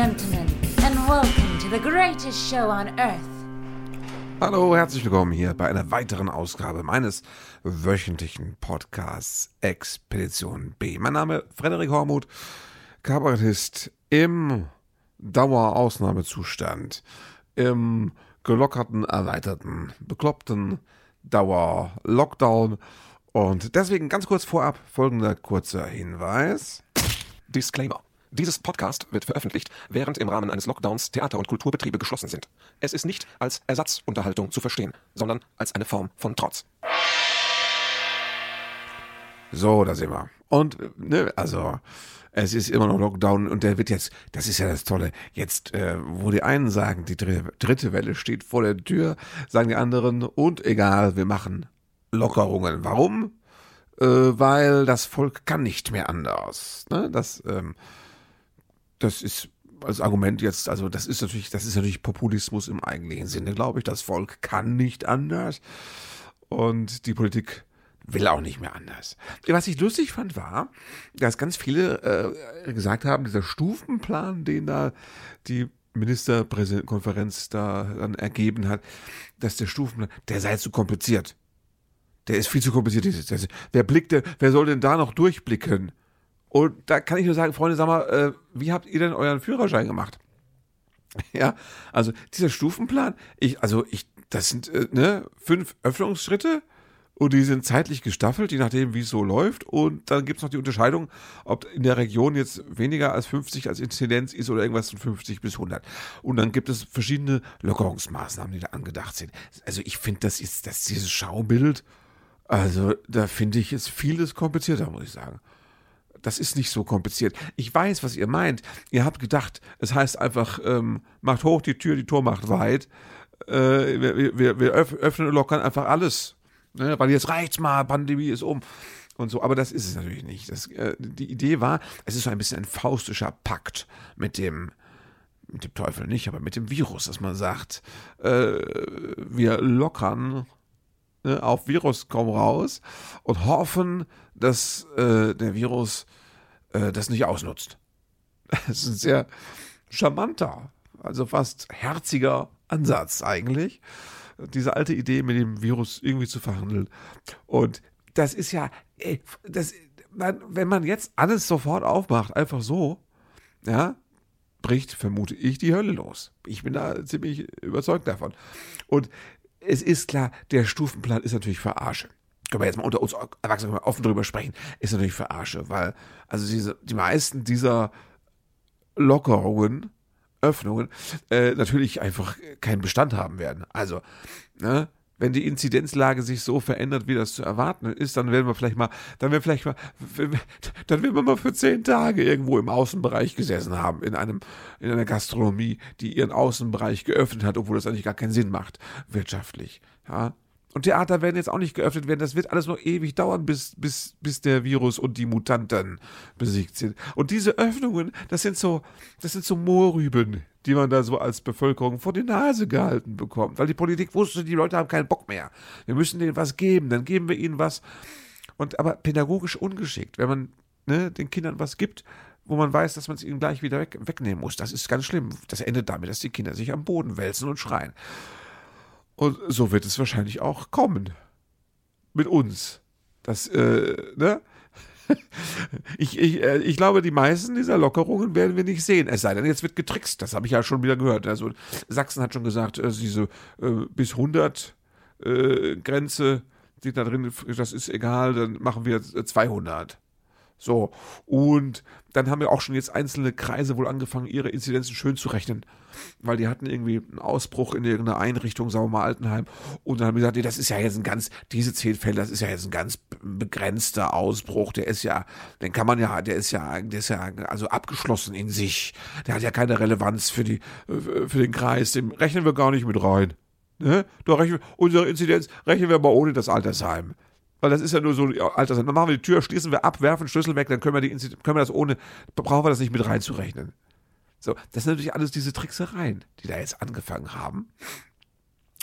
[0.00, 0.46] gentlemen,
[0.82, 3.20] and welcome to the greatest show on earth.
[4.40, 7.22] Hallo, herzlich willkommen hier bei einer weiteren Ausgabe meines
[7.64, 10.98] wöchentlichen Podcasts Expedition B.
[10.98, 12.26] Mein Name ist Frederik Hormuth,
[13.02, 14.68] Kabarettist im
[15.18, 17.02] Dauerausnahmezustand,
[17.56, 20.78] im gelockerten, erweiterten, bekloppten
[21.24, 22.78] Dauer-Lockdown.
[23.32, 26.82] Und deswegen ganz kurz vorab folgender kurzer Hinweis.
[27.48, 28.00] Disclaimer.
[28.32, 32.48] Dieses Podcast wird veröffentlicht, während im Rahmen eines Lockdowns Theater- und Kulturbetriebe geschlossen sind.
[32.78, 36.64] Es ist nicht als Ersatzunterhaltung zu verstehen, sondern als eine Form von Trotz.
[39.50, 40.30] So, da sind wir.
[40.48, 41.80] Und, ne, also,
[42.30, 45.74] es ist immer noch Lockdown und der wird jetzt, das ist ja das Tolle, jetzt,
[45.74, 49.16] äh, wo die einen sagen, die dritte, Welle steht vor der Tür,
[49.48, 51.66] sagen die anderen, und egal, wir machen
[52.12, 52.84] Lockerungen.
[52.84, 53.32] Warum?
[54.00, 56.84] Äh, weil das Volk kann nicht mehr anders.
[56.90, 57.10] Ne?
[57.10, 57.74] Das, ähm,
[59.00, 59.48] das ist
[59.84, 63.80] als Argument jetzt, also das ist natürlich, das ist natürlich Populismus im eigentlichen Sinne, glaube
[63.80, 63.84] ich.
[63.84, 65.60] Das Volk kann nicht anders
[66.48, 67.64] und die Politik
[68.06, 69.16] will auch nicht mehr anders.
[69.46, 70.70] Was ich lustig fand, war,
[71.14, 72.34] dass ganz viele
[72.66, 74.92] äh, gesagt haben, dieser Stufenplan, den da
[75.46, 78.82] die Ministerpräsidentenkonferenz da dann ergeben hat,
[79.38, 81.36] dass der Stufenplan, der sei zu kompliziert.
[82.28, 83.06] Der ist viel zu kompliziert.
[83.72, 85.92] Wer blickt denn, wer soll denn da noch durchblicken?
[86.50, 89.40] Und da kann ich nur sagen, Freunde, sag mal, äh, wie habt ihr denn euren
[89.40, 90.18] Führerschein gemacht?
[91.32, 91.56] Ja,
[91.92, 96.62] also dieser Stufenplan, ich, also ich, das sind äh, ne, fünf Öffnungsschritte
[97.14, 99.64] und die sind zeitlich gestaffelt, je nachdem, wie es so läuft.
[99.64, 101.08] Und dann gibt es noch die Unterscheidung,
[101.44, 105.40] ob in der Region jetzt weniger als 50 als Inzidenz ist oder irgendwas von 50
[105.40, 105.84] bis 100.
[106.22, 109.32] Und dann gibt es verschiedene Lockerungsmaßnahmen, die da angedacht sind.
[109.66, 111.82] Also ich finde, das ist, das dieses Schaubild,
[112.46, 115.40] also da finde ich es vieles komplizierter, muss ich sagen
[116.22, 117.34] das ist nicht so kompliziert.
[117.56, 118.62] Ich weiß, was ihr meint.
[118.90, 122.88] Ihr habt gedacht, es heißt einfach, ähm, macht hoch die Tür, die Tor macht weit.
[123.46, 126.36] Äh, wir, wir, wir öffnen und lockern einfach alles.
[126.74, 126.98] Ne?
[126.98, 128.60] Weil jetzt reicht's mal, Pandemie ist um.
[129.16, 130.50] Und so, aber das ist es natürlich nicht.
[130.50, 134.70] Das, äh, die Idee war, es ist so ein bisschen ein faustischer Pakt mit dem,
[135.48, 137.82] mit dem Teufel nicht, aber mit dem Virus, dass man sagt,
[138.18, 138.58] äh,
[139.16, 140.46] wir lockern
[141.22, 142.80] ne, auf Virus komm raus
[143.22, 146.06] und hoffen, dass äh, der Virus
[146.72, 147.78] äh, das nicht ausnutzt.
[148.66, 149.26] Das ist ein sehr
[149.90, 150.72] charmanter,
[151.02, 153.80] also fast herziger Ansatz eigentlich,
[154.38, 156.88] diese alte Idee mit dem Virus irgendwie zu verhandeln.
[157.46, 157.80] Und
[158.14, 159.72] das ist ja, ey, das,
[160.10, 163.00] man, wenn man jetzt alles sofort aufmacht, einfach so,
[163.64, 163.96] ja,
[164.62, 166.32] bricht, vermute ich, die Hölle los.
[166.46, 168.34] Ich bin da ziemlich überzeugt davon.
[168.86, 169.08] Und
[169.60, 172.08] es ist klar, der Stufenplan ist natürlich Verarsche.
[172.50, 175.94] Können wir jetzt mal unter uns Erwachsenen offen drüber sprechen, ist natürlich Verarsche, weil
[176.26, 177.92] also diese, die meisten dieser
[178.96, 179.90] Lockerungen,
[180.40, 180.88] Öffnungen,
[181.30, 183.64] äh, natürlich einfach keinen Bestand haben werden.
[183.70, 184.00] Also,
[184.58, 184.88] ne,
[185.20, 188.76] wenn die Inzidenzlage sich so verändert, wie das zu erwarten ist, dann werden wir vielleicht
[188.76, 188.88] mal,
[189.18, 189.76] dann werden wir vielleicht mal,
[190.86, 194.40] dann werden wir mal für zehn Tage irgendwo im Außenbereich gesessen haben, in einem,
[194.80, 198.78] in einer Gastronomie, die ihren Außenbereich geöffnet hat, obwohl das eigentlich gar keinen Sinn macht,
[199.08, 200.34] wirtschaftlich, ja.
[200.72, 202.20] Und Theater werden jetzt auch nicht geöffnet werden.
[202.20, 205.98] Das wird alles noch ewig dauern, bis, bis, bis der Virus und die Mutanten
[206.38, 206.96] besiegt sind.
[207.16, 208.82] Und diese Öffnungen, das sind so,
[209.20, 213.58] das sind so Moorrüben, die man da so als Bevölkerung vor die Nase gehalten bekommt.
[213.58, 215.50] Weil die Politik wusste, die Leute haben keinen Bock mehr.
[215.86, 217.82] Wir müssen denen was geben, dann geben wir ihnen was.
[218.56, 220.52] Und aber pädagogisch ungeschickt, wenn man
[220.86, 222.04] ne, den Kindern was gibt,
[222.44, 224.56] wo man weiß, dass man es ihnen gleich wieder weg, wegnehmen muss.
[224.56, 225.30] Das ist ganz schlimm.
[225.48, 227.94] Das endet damit, dass die Kinder sich am Boden wälzen und schreien.
[229.16, 231.10] Und so wird es wahrscheinlich auch kommen.
[232.12, 232.80] Mit uns.
[233.22, 234.40] Das, äh, ne?
[235.98, 239.08] Ich, ich, äh, ich glaube, die meisten dieser Lockerungen werden wir nicht sehen.
[239.08, 240.22] Es sei denn, jetzt wird getrickst.
[240.22, 241.26] Das habe ich ja schon wieder gehört.
[241.26, 241.50] Also
[241.88, 243.28] Sachsen hat schon gesagt, äh, diese
[243.60, 244.74] äh, bis 100
[245.22, 246.42] äh, Grenze,
[246.82, 249.98] die da drin, das ist egal, dann machen wir 200.
[250.60, 250.92] So,
[251.24, 255.30] und dann haben wir auch schon jetzt einzelne Kreise wohl angefangen, ihre Inzidenzen schön zu
[255.30, 255.64] rechnen.
[256.20, 259.46] Weil die hatten irgendwie einen Ausbruch in irgendeiner Einrichtung, sagen wir mal Altenheim.
[259.84, 262.16] Und dann haben wir gesagt, nee, das ist ja jetzt ein ganz, diese zehn Fälle,
[262.16, 264.74] das ist ja jetzt ein ganz begrenzter Ausbruch.
[264.74, 265.24] Der ist ja,
[265.62, 268.92] den kann man ja, der ist ja, der ist ja also abgeschlossen in sich.
[269.26, 271.92] Der hat ja keine Relevanz für die, für den Kreis.
[271.92, 273.32] Den rechnen wir gar nicht mit rein.
[273.78, 274.04] Ne?
[274.26, 277.14] Da rechnen wir, unsere Inzidenz rechnen wir mal ohne das Altersheim.
[277.60, 278.74] Weil das ist ja nur so Alter.
[278.74, 281.10] Dann machen wir die Tür, schließen wir ab, werfen Schlüssel weg, dann können wir, die,
[281.10, 281.96] können wir das ohne,
[282.34, 283.72] brauchen wir das nicht mit reinzurechnen.
[284.38, 287.68] So, das sind natürlich alles diese Tricksereien, die da jetzt angefangen haben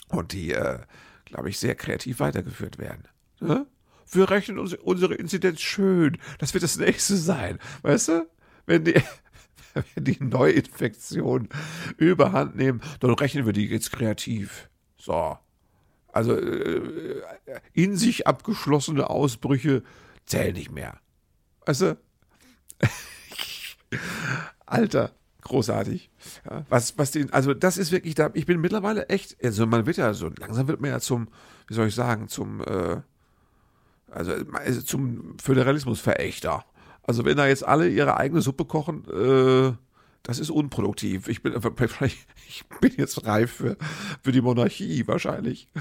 [0.09, 0.79] und die, äh,
[1.25, 3.07] glaube ich, sehr kreativ weitergeführt werden.
[3.41, 3.65] Ja?
[4.11, 6.17] Wir rechnen uns, unsere Inzidenz schön.
[6.37, 7.59] Das wird das nächste sein.
[7.81, 8.29] Weißt du?
[8.67, 8.93] Wenn die,
[9.73, 11.49] wenn die Neuinfektionen
[11.97, 14.69] überhand nehmen, dann rechnen wir die jetzt kreativ.
[14.97, 15.37] So.
[16.17, 17.21] Also äh,
[17.73, 19.83] in sich abgeschlossene Ausbrüche
[20.25, 20.97] zählen nicht mehr.
[21.67, 21.97] Weißt du?
[24.65, 25.11] Alter,
[25.41, 26.09] großartig.
[26.49, 29.85] Ja, was, was den, also das ist wirklich da, ich bin mittlerweile echt, also man
[29.85, 31.27] wird ja so, langsam wird man ja zum,
[31.67, 32.97] wie soll ich sagen, zum, äh,
[34.09, 36.65] also, also zum Föderalismusverächter.
[37.03, 39.73] Also wenn da jetzt alle ihre eigene Suppe kochen, äh,
[40.27, 41.29] das ist unproduktiv.
[41.29, 41.53] Ich bin,
[42.47, 43.77] ich bin jetzt reif für,
[44.21, 45.69] für die Monarchie wahrscheinlich.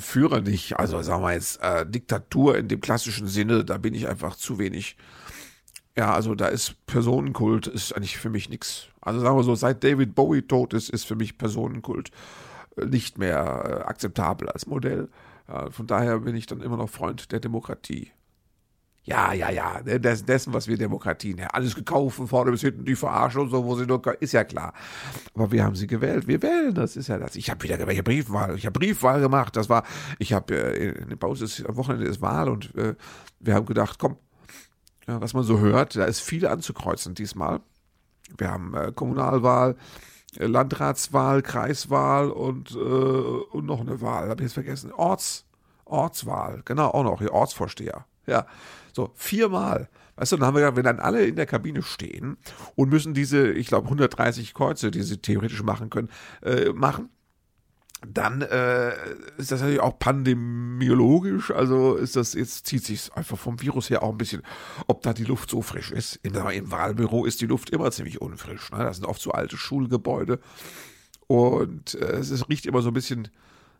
[0.00, 0.76] Führer nicht.
[0.76, 4.58] Also sagen wir jetzt äh, Diktatur in dem klassischen Sinne, da bin ich einfach zu
[4.58, 4.96] wenig.
[5.96, 8.88] Ja, also da ist Personenkult ist eigentlich für mich nichts.
[9.00, 12.10] Also sagen wir so, seit David Bowie tot ist, ist für mich Personenkult
[12.76, 15.08] äh, nicht mehr äh, akzeptabel als Modell.
[15.46, 18.10] Äh, von daher bin ich dann immer noch Freund der Demokratie.
[19.08, 22.94] Ja, ja, ja, ne, des, dessen, was wir Demokratien, alles gekauft vorne bis hinten, die
[22.94, 24.74] verarschen und so, wo sie nur, ist ja klar.
[25.34, 27.34] Aber wir haben sie gewählt, wir wählen, das ist ja das.
[27.34, 29.84] Ich habe wieder welche Briefwahl, ich habe Briefwahl gemacht, das war,
[30.18, 32.96] ich habe, äh, bei uns ist, am Wochenende ist Wahl und äh,
[33.40, 34.18] wir haben gedacht, komm,
[35.06, 37.60] ja, was man so hört, da ist viel anzukreuzen diesmal.
[38.36, 39.76] Wir haben äh, Kommunalwahl,
[40.36, 45.46] äh, Landratswahl, Kreiswahl und, äh, und noch eine Wahl, habe ich jetzt vergessen, Orts,
[45.86, 48.04] Ortswahl, genau, auch noch, Ortsvorsteher.
[48.28, 48.46] Ja,
[48.92, 49.88] so viermal.
[50.16, 52.36] Weißt du, dann haben wir gesagt, wenn dann alle in der Kabine stehen
[52.74, 56.10] und müssen diese, ich glaube, 130 Kreuze, die sie theoretisch machen können,
[56.42, 57.08] äh, machen,
[58.06, 58.92] dann äh,
[59.38, 64.02] ist das natürlich auch pandemiologisch, also ist das, jetzt zieht sich einfach vom Virus her
[64.02, 64.42] auch ein bisschen,
[64.86, 66.16] ob da die Luft so frisch ist.
[66.22, 68.70] Im, im Wahlbüro ist die Luft immer ziemlich unfrisch.
[68.70, 68.78] Ne?
[68.78, 70.38] Das sind oft so alte Schulgebäude.
[71.26, 73.28] Und äh, es riecht immer so ein bisschen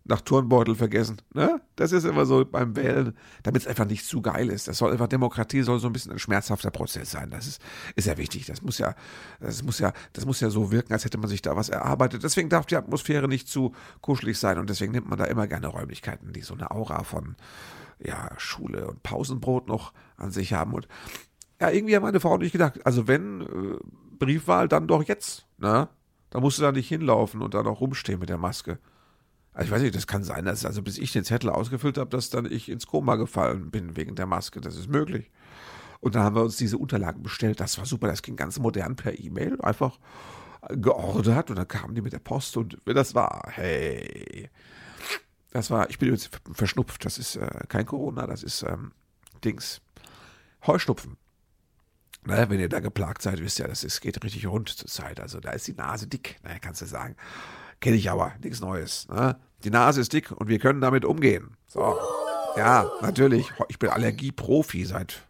[0.09, 1.21] nach Turnbeutel vergessen.
[1.35, 1.61] Ne?
[1.77, 4.67] Das ist immer so beim Wählen, damit es einfach nicht zu geil ist.
[4.67, 7.31] Das soll einfach Demokratie soll so ein bisschen ein schmerzhafter Prozess sein.
[7.31, 7.61] Das ist,
[7.95, 8.47] ist ja wichtig.
[8.47, 8.95] Das muss ja,
[9.41, 12.25] das muss ja, das muss ja so wirken, als hätte man sich da was erarbeitet.
[12.25, 15.67] Deswegen darf die Atmosphäre nicht zu kuschelig sein und deswegen nimmt man da immer gerne
[15.67, 17.37] Räumlichkeiten, die so eine Aura von
[18.01, 20.73] ja, Schule und Pausenbrot noch an sich haben.
[20.73, 20.89] Und
[21.61, 23.79] ja, irgendwie haben meine Frau nicht gedacht, also wenn äh,
[24.19, 25.47] Briefwahl, dann doch jetzt.
[25.59, 25.89] Ne?
[26.31, 28.79] Da musst du da nicht hinlaufen und da noch rumstehen mit der Maske.
[29.59, 32.11] Also ich weiß nicht, das kann sein, dass also bis ich den Zettel ausgefüllt habe,
[32.11, 34.61] dass dann ich ins Koma gefallen bin wegen der Maske.
[34.61, 35.33] Das ist möglich.
[35.99, 37.59] Und dann haben wir uns diese Unterlagen bestellt.
[37.59, 38.07] Das war super.
[38.07, 39.61] Das ging ganz modern per E-Mail.
[39.61, 39.99] Einfach
[40.69, 44.49] geordert und dann kamen die mit der Post und das war, hey.
[45.51, 47.05] Das war, ich bin jetzt verschnupft.
[47.05, 48.93] Das ist äh, kein Corona, das ist ähm,
[49.45, 49.81] Dings.
[50.69, 51.17] Heuschnupfen.
[52.23, 55.19] Naja, wenn ihr da geplagt seid, wisst ihr, das ist, geht richtig rund zur Zeit.
[55.19, 57.17] Also da ist die Nase dick, naja, kannst du sagen.
[57.81, 59.09] Kenne ich aber, nichts Neues.
[59.09, 59.37] Ne?
[59.65, 61.57] Die Nase ist dick und wir können damit umgehen.
[61.67, 61.97] So.
[62.57, 63.53] Ja, natürlich.
[63.69, 65.23] Ich bin Allergieprofi seit,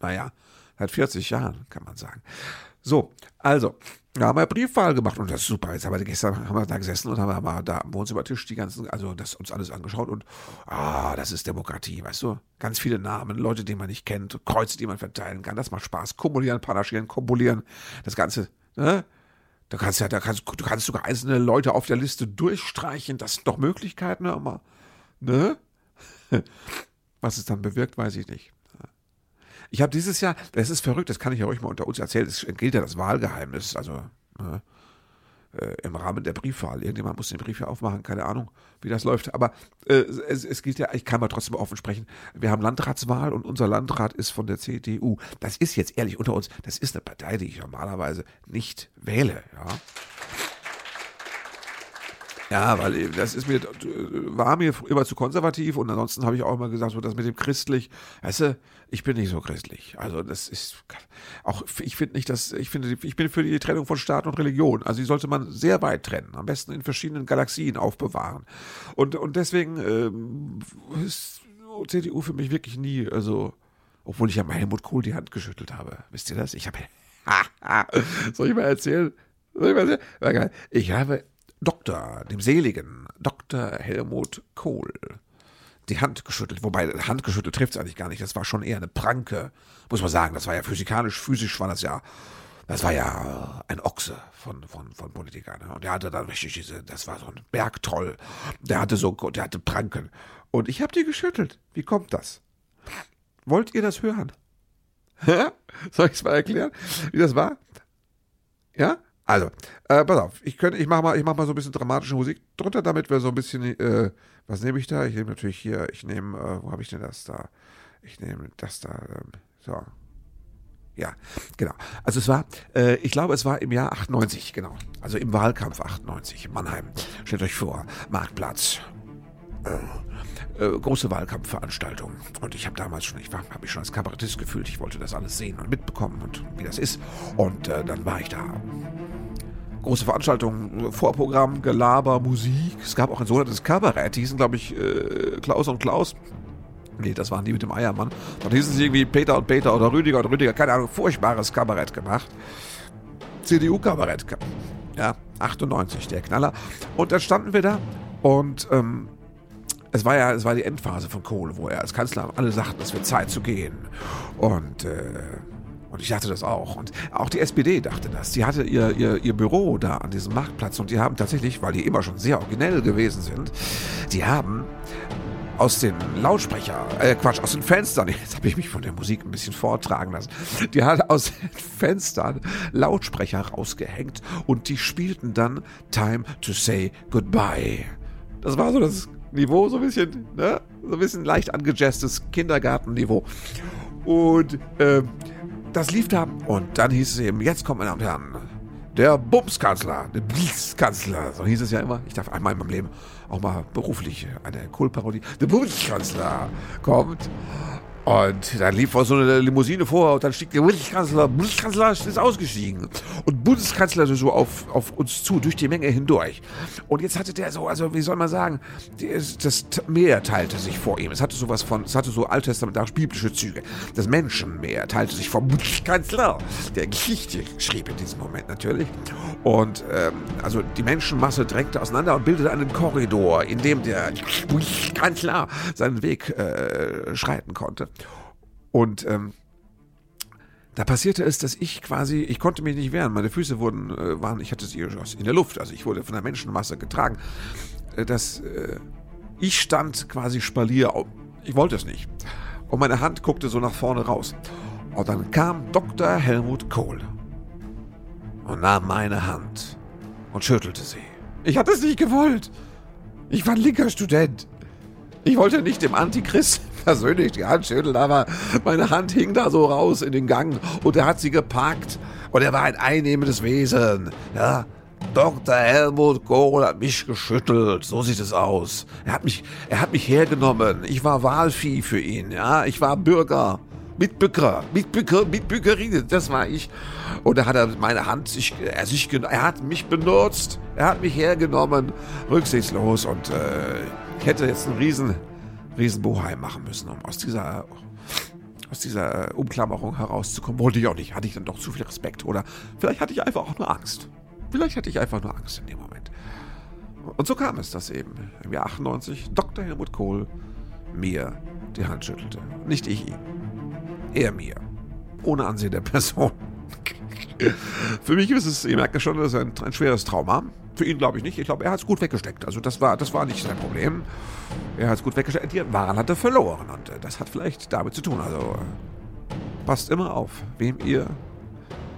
[0.00, 0.32] naja,
[0.78, 2.22] seit 40 Jahren, kann man sagen.
[2.82, 3.76] So, also,
[4.18, 5.72] da haben wir Briefwahl gemacht und das ist super.
[5.72, 8.54] Jetzt haben wir gestern haben wir da gesessen und haben mal da am Wohnzimmertisch die
[8.54, 10.24] ganzen, also das uns alles angeschaut und
[10.66, 12.38] ah, das ist Demokratie, weißt du?
[12.58, 15.84] Ganz viele Namen, Leute, die man nicht kennt, Kreuze, die man verteilen kann, das macht
[15.84, 16.16] Spaß.
[16.16, 17.62] Kumulieren, panaschieren, kobulieren,
[18.04, 19.04] das Ganze, ne?
[19.68, 23.18] Da kannst ja, da kannst du kannst sogar einzelne Leute auf der Liste durchstreichen.
[23.18, 24.60] Das sind doch Möglichkeiten, aber
[25.20, 25.58] ne?
[27.20, 28.52] Was es dann bewirkt, weiß ich nicht.
[29.70, 31.98] Ich habe dieses Jahr, das ist verrückt, das kann ich ja euch mal unter uns
[31.98, 34.04] erzählen, es gilt ja das Wahlgeheimnis, also
[34.38, 34.62] ne?
[35.60, 36.82] Äh, im Rahmen der Briefwahl.
[36.82, 38.50] Irgendjemand muss den Brief ja aufmachen, keine Ahnung,
[38.82, 39.34] wie das läuft.
[39.34, 39.52] Aber
[39.86, 42.06] äh, es, es gilt ja, ich kann mal trotzdem offen sprechen.
[42.34, 45.16] Wir haben Landratswahl und unser Landrat ist von der CDU.
[45.40, 49.42] Das ist jetzt ehrlich unter uns, das ist eine Partei, die ich normalerweise nicht wähle,
[49.54, 49.66] ja.
[52.50, 53.60] Ja, weil das ist mir,
[54.36, 57.26] war mir immer zu konservativ und ansonsten habe ich auch immer gesagt, so das mit
[57.26, 57.90] dem christlich,
[58.22, 59.98] weißt du, ich bin nicht so christlich.
[59.98, 60.84] Also das ist
[61.42, 64.38] auch, ich finde nicht, dass, ich finde, ich bin für die Trennung von Staat und
[64.38, 64.84] Religion.
[64.84, 68.46] Also die sollte man sehr weit trennen, am besten in verschiedenen Galaxien aufbewahren.
[68.94, 70.60] Und, und deswegen ähm,
[71.04, 71.40] ist
[71.88, 73.54] CDU für mich wirklich nie, also,
[74.04, 76.04] obwohl ich ja Helmut Kohl die Hand geschüttelt habe.
[76.10, 76.54] Wisst ihr das?
[76.54, 76.78] Ich habe,
[78.34, 79.12] soll ich mal erzählen?
[79.52, 80.50] Soll ich mal erzählen?
[80.70, 81.24] Ich habe
[81.60, 83.72] Doktor, dem seligen Dr.
[83.78, 84.92] Helmut Kohl,
[85.88, 86.62] die Hand geschüttelt.
[86.62, 88.20] Wobei, Hand geschüttelt trifft es eigentlich gar nicht.
[88.20, 89.52] Das war schon eher eine Pranke,
[89.90, 90.34] muss man sagen.
[90.34, 92.02] Das war ja physikalisch, physisch war das ja,
[92.66, 95.60] das war ja ein Ochse von, von, von Politikern.
[95.60, 95.74] Ne?
[95.74, 98.16] Und der hatte dann richtig diese, das war so ein Bergtroll.
[98.60, 100.10] Der hatte so, der hatte Pranken.
[100.50, 101.58] Und ich habe die geschüttelt.
[101.72, 102.40] Wie kommt das?
[103.44, 104.32] Wollt ihr das hören?
[105.92, 106.72] Soll ich es mal erklären,
[107.12, 107.56] wie das war?
[108.74, 108.98] Ja?
[109.26, 109.50] Also,
[109.88, 112.80] äh, pass auf, ich, ich mache mal, mach mal so ein bisschen dramatische Musik drunter,
[112.80, 114.10] damit wir so ein bisschen, äh,
[114.46, 115.04] was nehme ich da?
[115.04, 117.48] Ich nehme natürlich hier, ich nehme, äh, wo habe ich denn das da?
[118.02, 119.82] Ich nehme das da, ähm, so.
[120.94, 121.12] Ja,
[121.56, 121.74] genau.
[122.04, 124.76] Also es war, äh, ich glaube, es war im Jahr 98, genau.
[125.00, 126.86] Also im Wahlkampf 98 in Mannheim.
[127.24, 128.78] Stellt euch vor, Marktplatz.
[129.64, 129.78] Äh,
[130.58, 132.12] äh, große Wahlkampfveranstaltung.
[132.40, 134.68] Und ich habe damals schon, ich habe mich schon als Kabarettist gefühlt.
[134.68, 137.00] Ich wollte das alles sehen und mitbekommen und wie das ist.
[137.36, 138.44] Und äh, dann war ich da.
[139.82, 142.76] Große Veranstaltung, Vorprogramm, Gelaber, Musik.
[142.82, 144.16] Es gab auch ein sogenanntes Kabarett.
[144.16, 146.16] Die hießen, glaube ich, äh, Klaus und Klaus.
[146.98, 148.10] Nee, das waren die mit dem Eiermann.
[148.40, 150.52] Dann hießen sie irgendwie Peter und Peter oder Rüdiger und Rüdiger.
[150.52, 152.26] Keine Ahnung, furchtbares Kabarett gemacht.
[153.42, 154.24] CDU-Kabarett.
[154.96, 156.52] Ja, 98, der Knaller.
[156.96, 157.78] Und dann standen wir da
[158.22, 159.08] und ähm,
[159.92, 162.82] es war ja, es war die Endphase von Kohl, wo er als Kanzler alle sagten,
[162.82, 163.76] es wird Zeit zu gehen.
[164.38, 165.38] Und, äh,
[165.90, 166.76] und ich dachte das auch.
[166.76, 168.32] Und auch die SPD dachte das.
[168.32, 171.72] Sie hatte ihr, ihr, ihr Büro da an diesem Marktplatz und die haben tatsächlich, weil
[171.72, 173.52] die immer schon sehr originell gewesen sind,
[174.12, 174.64] die haben
[175.58, 179.24] aus den Lautsprecher, äh Quatsch, aus den Fenstern, jetzt habe ich mich von der Musik
[179.24, 180.30] ein bisschen vortragen lassen,
[180.74, 182.40] die hat aus den Fenstern
[182.72, 187.84] Lautsprecher rausgehängt und die spielten dann Time to Say Goodbye.
[188.42, 190.60] Das war so das Niveau, so ein bisschen, ne?
[190.82, 193.24] So ein bisschen leicht angejazztes Kindergartenniveau.
[194.04, 195.02] Und äh,
[195.72, 198.48] das lief da und dann hieß es eben, jetzt kommt meine Damen und Herren,
[198.96, 202.00] der Bumskanzler, der Blitzkanzler, so hieß es ja immer.
[202.06, 202.88] Ich darf einmal in meinem Leben
[203.28, 205.20] auch mal beruflich eine Kohlparodie.
[205.40, 206.48] Der Bundeskanzler
[206.82, 207.28] kommt
[208.06, 212.88] und dann lief so eine Limousine vor und dann stieg der Bundeskanzler, Bundeskanzler ist ausgestiegen.
[213.24, 216.40] Und Bundeskanzler so auf, auf uns zu, durch die Menge hindurch.
[216.86, 218.60] Und jetzt hatte der so, also wie soll man sagen,
[219.42, 221.10] das Meer teilte sich vor ihm.
[221.10, 223.64] Es hatte sowas von, es hatte so alttestamentarisch biblische Züge.
[223.96, 226.38] Das Menschenmeer teilte sich vom Bundeskanzler,
[226.76, 228.86] der Geschichte schrieb in diesem Moment natürlich.
[229.46, 234.12] Und ähm, also die Menschenmasse drängte auseinander und bildete einen Korridor, in dem der
[234.48, 237.88] Bundeskanzler seinen Weg äh, schreiten konnte.
[238.72, 239.34] Und ähm,
[240.74, 243.12] da passierte es, dass ich quasi, ich konnte mich nicht wehren.
[243.12, 246.14] Meine Füße wurden, äh, waren, ich hatte sie in der Luft, also ich wurde von
[246.14, 247.16] der Menschenmasse getragen.
[247.94, 248.80] Äh, dass äh,
[249.38, 250.92] ich stand quasi Spalier,
[251.44, 252.08] ich wollte es nicht.
[252.66, 254.34] Und meine Hand guckte so nach vorne raus.
[254.96, 256.16] Und dann kam Dr.
[256.16, 257.00] Helmut Kohl
[258.46, 259.76] und nahm meine Hand
[260.32, 260.98] und schüttelte sie.
[261.44, 262.50] Ich hatte es nicht gewollt.
[263.28, 264.46] Ich war ein linker Student.
[265.24, 268.26] Ich wollte nicht dem Antichrist persönlich die Hand schütteln, aber
[268.64, 271.98] meine Hand hing da so raus in den Gang und er hat sie gepackt
[272.30, 274.10] und er war ein einnehmendes Wesen.
[274.34, 274.66] Ja,
[275.14, 275.54] Dr.
[275.54, 277.84] Helmut Kohl hat mich geschüttelt.
[277.84, 278.86] So sieht es aus.
[279.04, 280.84] Er hat mich, er hat mich hergenommen.
[280.84, 282.30] Ich war Wahlvieh für ihn.
[282.30, 283.60] Ja, ich war Bürger.
[283.98, 286.68] Mitbücker, Mitbücker, Mitbückerin, das war ich.
[287.24, 291.02] Und da hat er meine Hand sich, er, sich, er hat mich benutzt, er hat
[291.02, 291.92] mich hergenommen,
[292.30, 293.84] rücksichtslos und äh,
[294.18, 295.14] ich hätte jetzt einen riesen
[295.78, 297.66] Riesenboheim machen müssen, um aus dieser,
[298.70, 300.58] aus dieser äh, Umklammerung herauszukommen.
[300.58, 301.14] Wollte ich auch nicht.
[301.14, 302.24] Hatte ich dann doch zu viel Respekt.
[302.24, 302.44] Oder
[302.78, 304.08] vielleicht hatte ich einfach auch nur Angst.
[304.50, 306.10] Vielleicht hatte ich einfach nur Angst in dem Moment.
[307.16, 309.64] Und so kam es, dass eben im Jahr 98 Dr.
[309.64, 310.26] Helmut Kohl
[310.94, 311.40] mir
[311.76, 312.38] die Hand schüttelte.
[312.66, 313.18] Nicht ich ihm.
[314.16, 314.54] Er mir.
[315.24, 316.32] Ohne Ansehen der Person.
[318.02, 320.42] Für mich ist es, ihr merkt ja schon, das ist ein, ein schweres Trauma.
[320.74, 321.38] Für ihn glaube ich nicht.
[321.38, 322.46] Ich glaube, er hat es gut weggesteckt.
[322.46, 324.04] Also das war, das war nicht sein Problem.
[324.78, 325.52] Er hat es gut weggesteckt.
[325.52, 326.70] Die Waren hat er verloren.
[326.70, 328.18] Und äh, das hat vielleicht damit zu tun.
[328.18, 328.58] Also
[329.66, 331.10] passt immer auf, wem ihr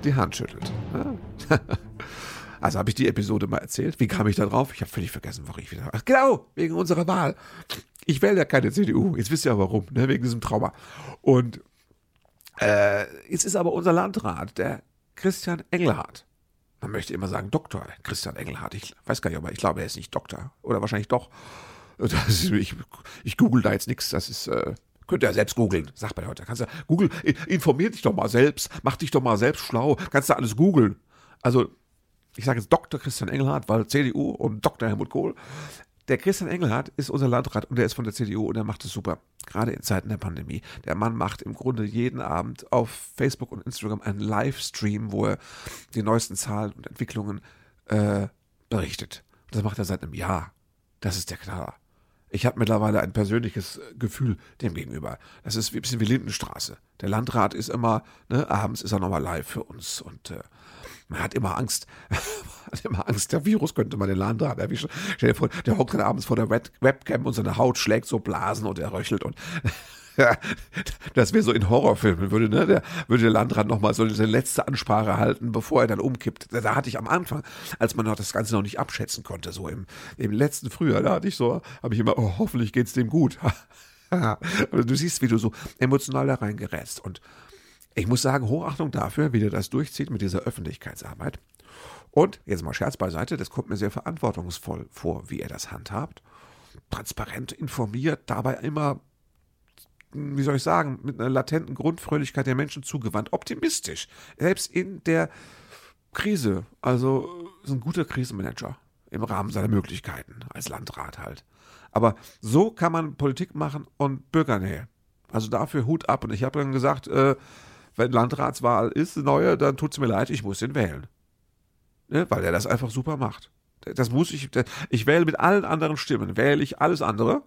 [0.02, 0.72] die Hand schüttelt.
[0.94, 1.60] Ja?
[2.60, 4.00] also habe ich die Episode mal erzählt.
[4.00, 4.72] Wie kam ich da drauf?
[4.74, 5.88] Ich habe völlig vergessen, warum ich wieder.
[5.92, 7.36] Ach genau, wegen unserer Wahl.
[8.06, 9.14] Ich wähle ja keine CDU.
[9.14, 10.08] Jetzt wisst ihr ja warum, ne?
[10.08, 10.72] wegen diesem Trauma.
[11.20, 11.60] Und
[12.60, 14.82] äh, jetzt ist aber unser Landrat, der
[15.14, 16.24] Christian Engelhardt.
[16.80, 18.74] Man möchte immer sagen Doktor Christian Engelhardt.
[18.74, 20.52] Ich weiß gar nicht, aber ich glaube, er ist nicht Doktor.
[20.62, 21.28] Oder wahrscheinlich doch.
[21.98, 22.76] Ist, ich,
[23.24, 24.10] ich google da jetzt nichts.
[24.10, 24.74] Das ist, äh,
[25.08, 25.90] könnt ihr ja selbst googeln.
[25.94, 26.44] Sagt man heute.
[26.44, 27.10] Kannst du, Google,
[27.48, 28.70] informier dich doch mal selbst.
[28.84, 29.96] Mach dich doch mal selbst schlau.
[30.10, 31.00] Kannst du alles googeln.
[31.42, 31.68] Also,
[32.36, 33.00] ich sage jetzt Dr.
[33.00, 34.88] Christian Engelhardt, weil CDU und Dr.
[34.88, 35.34] Helmut Kohl.
[36.08, 38.84] Der Christian Engelhardt ist unser Landrat und der ist von der CDU und er macht
[38.84, 39.18] es super.
[39.46, 40.62] Gerade in Zeiten der Pandemie.
[40.84, 45.38] Der Mann macht im Grunde jeden Abend auf Facebook und Instagram einen Livestream, wo er
[45.94, 47.40] die neuesten Zahlen und Entwicklungen
[47.86, 48.28] äh,
[48.70, 49.24] berichtet.
[49.50, 50.52] das macht er seit einem Jahr.
[51.00, 51.74] Das ist der Knaller.
[52.30, 55.18] Ich habe mittlerweile ein persönliches Gefühl dem gegenüber.
[55.44, 56.76] Das ist ein bisschen wie Lindenstraße.
[57.00, 60.40] Der Landrat ist immer, ne, abends ist er nochmal live für uns und äh,
[61.08, 61.86] man hat immer Angst.
[62.70, 64.90] hat immer Angst, der Virus könnte mal den Landrat erwischen.
[65.16, 68.18] Stell dir vor, der hockt dann abends vor der Webcam und seine Haut schlägt so
[68.18, 69.34] Blasen und er röchelt und
[70.18, 70.36] ja,
[71.14, 74.66] das wäre so in Horrorfilmen, würde, ne, der, würde der Landrat nochmal so eine letzte
[74.66, 76.52] Ansprache halten, bevor er dann umkippt.
[76.52, 77.44] Da, da, hatte ich am Anfang,
[77.78, 79.86] als man noch das Ganze noch nicht abschätzen konnte, so im,
[80.16, 83.38] im letzten Frühjahr, da hatte ich so, habe ich immer, oh, hoffentlich geht's dem gut.
[84.10, 87.20] du siehst, wie du so emotional da reingerätst und
[87.94, 91.40] ich muss sagen, Hochachtung dafür, wie der das durchzieht mit dieser Öffentlichkeitsarbeit.
[92.10, 96.22] Und jetzt mal Scherz beiseite, das kommt mir sehr verantwortungsvoll vor, wie er das handhabt.
[96.90, 99.00] Transparent informiert, dabei immer,
[100.12, 104.08] wie soll ich sagen, mit einer latenten Grundfröhlichkeit der Menschen zugewandt, optimistisch.
[104.38, 105.28] Selbst in der
[106.12, 106.64] Krise.
[106.80, 108.78] Also ist ein guter Krisenmanager
[109.10, 111.44] im Rahmen seiner Möglichkeiten, als Landrat halt.
[111.90, 114.88] Aber so kann man Politik machen und Bürgernähe.
[115.30, 116.24] Also dafür Hut ab.
[116.24, 117.36] Und ich habe dann gesagt, äh,
[117.98, 121.06] wenn Landratswahl ist, neue, dann tut es mir leid, ich muss ihn wählen.
[122.08, 122.26] Ne?
[122.30, 123.50] Weil er das einfach super macht.
[123.94, 124.50] Das muss ich,
[124.90, 127.42] ich wähle mit allen anderen Stimmen, wähle ich alles andere,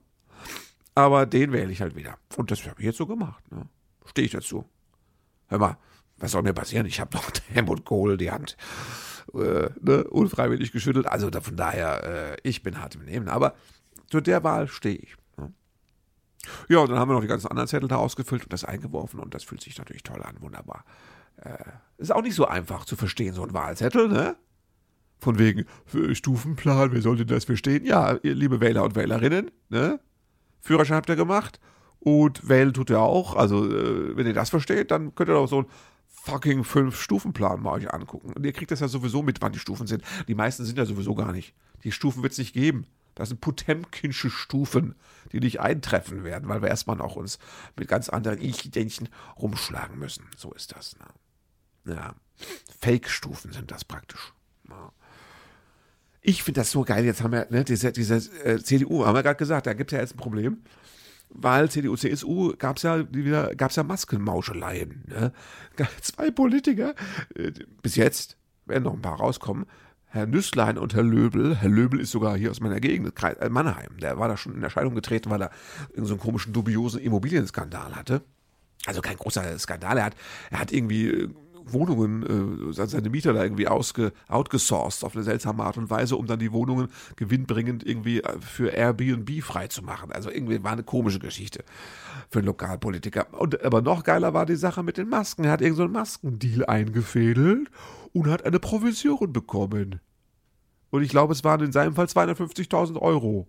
[0.95, 2.17] aber den wähle ich halt wieder.
[2.37, 3.43] Und das habe ich jetzt so gemacht.
[3.51, 3.67] Ne?
[4.05, 4.65] Stehe ich dazu.
[5.47, 5.77] Hör mal,
[6.17, 6.85] was soll mir passieren?
[6.85, 8.57] Ich habe doch Helmut Kohl die Hand
[9.33, 11.07] äh, ne, unfreiwillig geschüttelt.
[11.07, 13.27] Also von daher, äh, ich bin hart im Nehmen.
[13.27, 13.55] Aber
[14.09, 15.15] zu der Wahl stehe ich.
[16.69, 19.19] Ja, und dann haben wir noch die ganzen anderen Zettel da ausgefüllt und das eingeworfen
[19.19, 20.85] und das fühlt sich natürlich toll an, wunderbar.
[21.37, 21.57] Äh,
[21.97, 24.35] ist auch nicht so einfach zu verstehen, so ein Wahlzettel, ne?
[25.19, 25.65] Von wegen
[26.13, 27.85] Stufenplan, wer sollte das verstehen?
[27.85, 29.99] Ja, ihr liebe Wähler und Wählerinnen, ne?
[30.61, 31.59] Führerschein habt ihr gemacht
[31.99, 33.35] und wählen tut ihr auch.
[33.35, 35.67] Also, äh, wenn ihr das versteht, dann könnt ihr doch so einen
[36.07, 38.33] fucking Fünf-Stufenplan mal euch angucken.
[38.33, 40.03] Und ihr kriegt das ja sowieso mit, wann die Stufen sind.
[40.27, 41.55] Die meisten sind ja sowieso gar nicht.
[41.83, 42.85] Die Stufen wird es nicht geben.
[43.15, 44.95] Das sind Potemkinsche Stufen,
[45.31, 47.39] die nicht eintreffen werden, weil wir erstmal noch uns
[47.77, 50.25] mit ganz anderen Ich-Dähnchen rumschlagen müssen.
[50.37, 50.95] So ist das.
[50.97, 51.95] Ne?
[51.95, 52.15] Ja.
[52.79, 54.33] Fake-Stufen sind das praktisch.
[54.69, 54.91] Ja.
[56.21, 57.03] Ich finde das so geil.
[57.03, 59.95] Jetzt haben wir ne, diese, diese äh, CDU, haben wir gerade gesagt, da gibt es
[59.95, 60.63] ja jetzt ein Problem.
[61.33, 65.05] Weil CDU, CSU gab es ja wieder, gab's ja Maskenmauscheleien.
[65.07, 65.33] Ne?
[66.01, 66.93] Zwei Politiker,
[67.35, 67.51] äh,
[67.81, 69.65] bis jetzt, werden noch ein paar rauskommen,
[70.11, 71.55] Herr Nüsslein und Herr Löbel.
[71.55, 73.97] Herr Löbel ist sogar hier aus meiner Gegend, äh, Mannheim.
[74.01, 75.51] Der war da schon in Erscheinung getreten, weil er
[75.83, 78.21] irgendeinen so komischen, dubiosen Immobilienskandal hatte.
[78.85, 79.97] Also kein großer Skandal.
[79.97, 80.15] Er hat,
[80.49, 81.29] er hat irgendwie äh,
[81.65, 86.27] Wohnungen, äh, seine Mieter da irgendwie ausge, outgesourced auf eine seltsame Art und Weise, um
[86.27, 90.11] dann die Wohnungen gewinnbringend irgendwie äh, für Airbnb freizumachen.
[90.11, 91.63] Also irgendwie war eine komische Geschichte
[92.29, 93.27] für einen Lokalpolitiker.
[93.39, 95.45] Und, aber noch geiler war die Sache mit den Masken.
[95.45, 97.69] Er hat irgendeinen so Maskendeal eingefädelt
[98.13, 99.99] und hat eine Provision bekommen.
[100.89, 103.47] Und ich glaube, es waren in seinem Fall 250.000 Euro.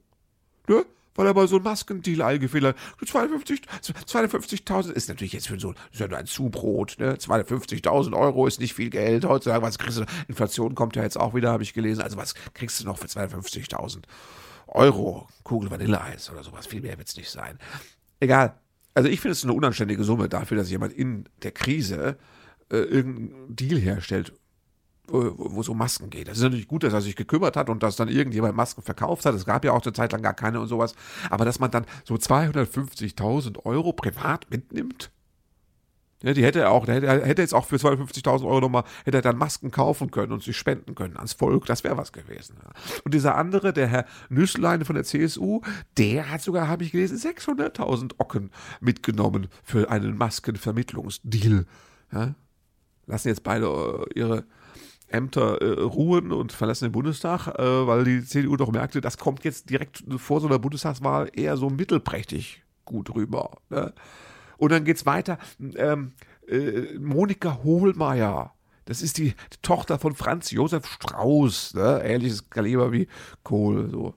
[0.68, 0.84] Ne?
[1.14, 2.76] weil er mal so ein Maskendeal eingefehlt hat.
[3.02, 4.62] 250.000 250
[4.96, 7.14] ist natürlich jetzt für so, ist ja nur ein Zubrot, ne?
[7.14, 9.62] 250.000 Euro ist nicht viel Geld heutzutage.
[9.62, 10.04] Was kriegst du?
[10.28, 12.02] Inflation kommt ja jetzt auch wieder, habe ich gelesen.
[12.02, 14.02] Also was kriegst du noch für 250.000
[14.68, 15.28] Euro?
[15.42, 16.66] Kugel Vanilleeis oder sowas.
[16.66, 17.58] Viel mehr wird es nicht sein.
[18.20, 18.58] Egal.
[18.94, 22.18] Also ich finde es eine unanständige Summe dafür, dass jemand in der Krise
[22.70, 24.32] äh, irgendeinen Deal herstellt
[25.08, 26.28] wo es um Masken geht.
[26.28, 29.26] Das ist natürlich gut, dass er sich gekümmert hat und dass dann irgendjemand Masken verkauft
[29.26, 29.34] hat.
[29.34, 30.94] Es gab ja auch eine Zeit lang gar keine und sowas.
[31.28, 35.10] Aber dass man dann so 250.000 Euro privat mitnimmt,
[36.22, 39.22] ja, die hätte er auch, hätte, hätte jetzt auch für 250.000 Euro nochmal, hätte er
[39.22, 41.66] dann Masken kaufen können und sie spenden können ans Volk.
[41.66, 42.56] Das wäre was gewesen.
[43.04, 45.62] Und dieser andere, der Herr Nüsslein von der CSU,
[45.98, 51.66] der hat sogar, habe ich gelesen, 600.000 Ocken mitgenommen für einen Maskenvermittlungsdeal.
[52.12, 52.34] Ja?
[53.06, 54.44] Lassen jetzt beide äh, ihre
[55.12, 59.44] Ämter äh, ruhen und verlassen den Bundestag, äh, weil die CDU doch merkte, das kommt
[59.44, 63.50] jetzt direkt vor so einer Bundestagswahl eher so mittelprächtig gut rüber.
[63.70, 63.92] Ne?
[64.56, 65.38] Und dann geht's weiter.
[65.76, 66.12] Ähm,
[66.48, 68.52] äh, Monika Hohlmeier,
[68.84, 72.02] das ist die Tochter von Franz Josef Strauß, ne?
[72.04, 73.08] ähnliches Kaliber wie
[73.42, 73.90] Kohl.
[73.90, 74.14] So.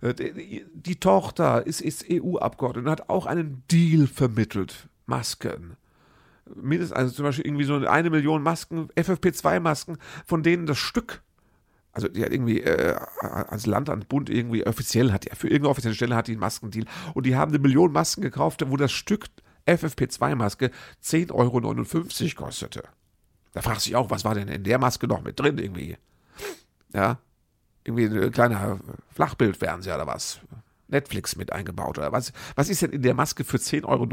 [0.00, 4.88] Äh, die, die Tochter ist, ist EU-Abgeordnete und hat auch einen Deal vermittelt.
[5.06, 5.76] Masken
[6.54, 11.22] mindestens, also zum Beispiel irgendwie so eine Million Masken, FFP2-Masken, von denen das Stück,
[11.92, 15.94] also die hat irgendwie äh, als Land, an Bund irgendwie offiziell hat, für irgendeine offizielle
[15.94, 19.26] Stelle hat die einen Maskendeal und die haben eine Million Masken gekauft, wo das Stück
[19.66, 20.70] FFP2-Maske
[21.02, 22.84] 10,59 Euro kostete.
[23.52, 25.96] Da fragt sich auch, was war denn in der Maske noch mit drin irgendwie?
[26.94, 27.18] Ja,
[27.84, 28.78] irgendwie ein kleiner
[29.10, 30.40] Flachbildfernseher oder was.
[30.92, 32.32] Netflix mit eingebaut oder was?
[32.54, 34.06] Was ist denn in der Maske für 10,59 Euro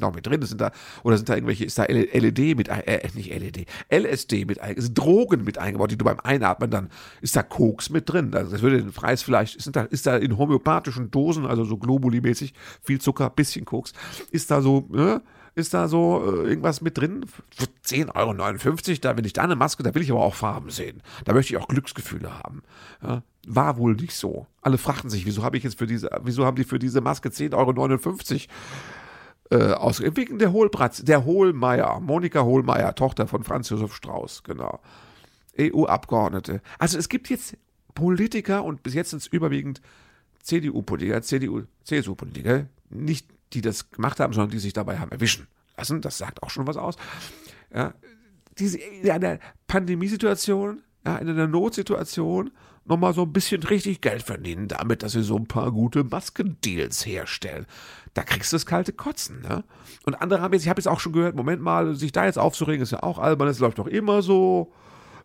[0.00, 0.42] noch mit drin?
[0.42, 0.70] Sind da,
[1.02, 5.44] oder sind da irgendwelche, ist da LED mit, äh, nicht LED, LSD mit sind Drogen
[5.44, 6.88] mit eingebaut, die du beim Einatmen dann,
[7.20, 8.34] ist da Koks mit drin?
[8.34, 11.76] Also das würde den Preis vielleicht, sind da, ist da in homöopathischen Dosen, also so
[11.76, 13.92] Globuli-mäßig, viel Zucker, bisschen Koks,
[14.30, 15.22] ist da so, ne?
[15.54, 17.26] Ist da so äh, irgendwas mit drin.
[17.50, 20.70] Für 10,59 Euro, da will ich da eine Maske, da will ich aber auch Farben
[20.70, 21.02] sehen.
[21.24, 22.62] Da möchte ich auch Glücksgefühle haben.
[23.02, 24.46] Ja, war wohl nicht so.
[24.62, 27.28] Alle fragten sich, wieso habe ich jetzt für diese, wieso haben die für diese Maske
[27.28, 28.48] 10,59
[29.50, 30.16] Euro äh, ausgegeben?
[30.16, 34.80] Wegen der Hohlbratz, der Hohlmeier, Monika Hohlmeier, Tochter von Franz Josef Strauß, genau.
[35.58, 36.62] EU-Abgeordnete.
[36.78, 37.58] Also es gibt jetzt
[37.94, 39.82] Politiker und bis jetzt sind es überwiegend
[40.42, 46.00] CDU-Politiker, CDU, CSU-Politiker, nicht die das gemacht haben, sondern die sich dabei haben erwischen lassen.
[46.00, 46.96] Das sagt auch schon was aus.
[47.74, 47.94] ja,
[48.58, 52.50] diese, in einer Pandemiesituation, ja, in einer Notsituation,
[52.84, 57.06] nochmal so ein bisschen richtig Geld verdienen, damit, dass sie so ein paar gute Maskendeals
[57.06, 57.66] herstellen.
[58.14, 59.64] Da kriegst du das kalte Kotzen, ne?
[60.04, 62.38] Und andere haben jetzt, ich habe jetzt auch schon gehört, Moment mal, sich da jetzt
[62.38, 64.72] aufzuregen, ist ja auch albern, es läuft doch immer so.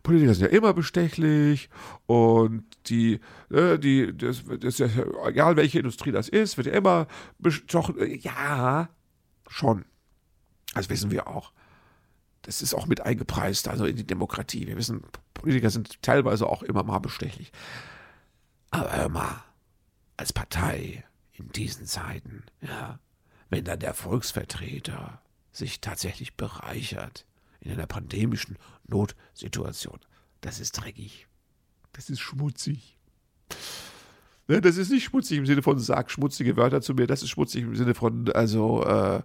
[0.02, 1.68] Politiker sind ja immer bestechlich
[2.06, 4.88] und die, äh, die, das, das ja
[5.26, 7.06] egal welche Industrie das ist, wird ja immer
[7.38, 7.96] bestochen.
[8.20, 8.88] Ja,
[9.48, 9.84] schon.
[10.74, 11.52] Das wissen wir auch.
[12.42, 14.66] Das ist auch mit eingepreist, also in die Demokratie.
[14.66, 15.02] Wir wissen,
[15.34, 17.52] Politiker sind teilweise auch immer mal bestechlich.
[18.70, 19.44] Aber hör mal,
[20.16, 22.98] als Partei in diesen Zeiten, ja,
[23.50, 27.26] wenn dann der Volksvertreter sich tatsächlich bereichert
[27.60, 29.98] in einer pandemischen Notsituation,
[30.40, 31.26] das ist dreckig.
[31.92, 32.96] Das ist schmutzig.
[34.46, 37.30] Ne, das ist nicht schmutzig im Sinne von sag schmutzige Wörter zu mir, das ist
[37.30, 39.22] schmutzig im Sinne von, also, äh,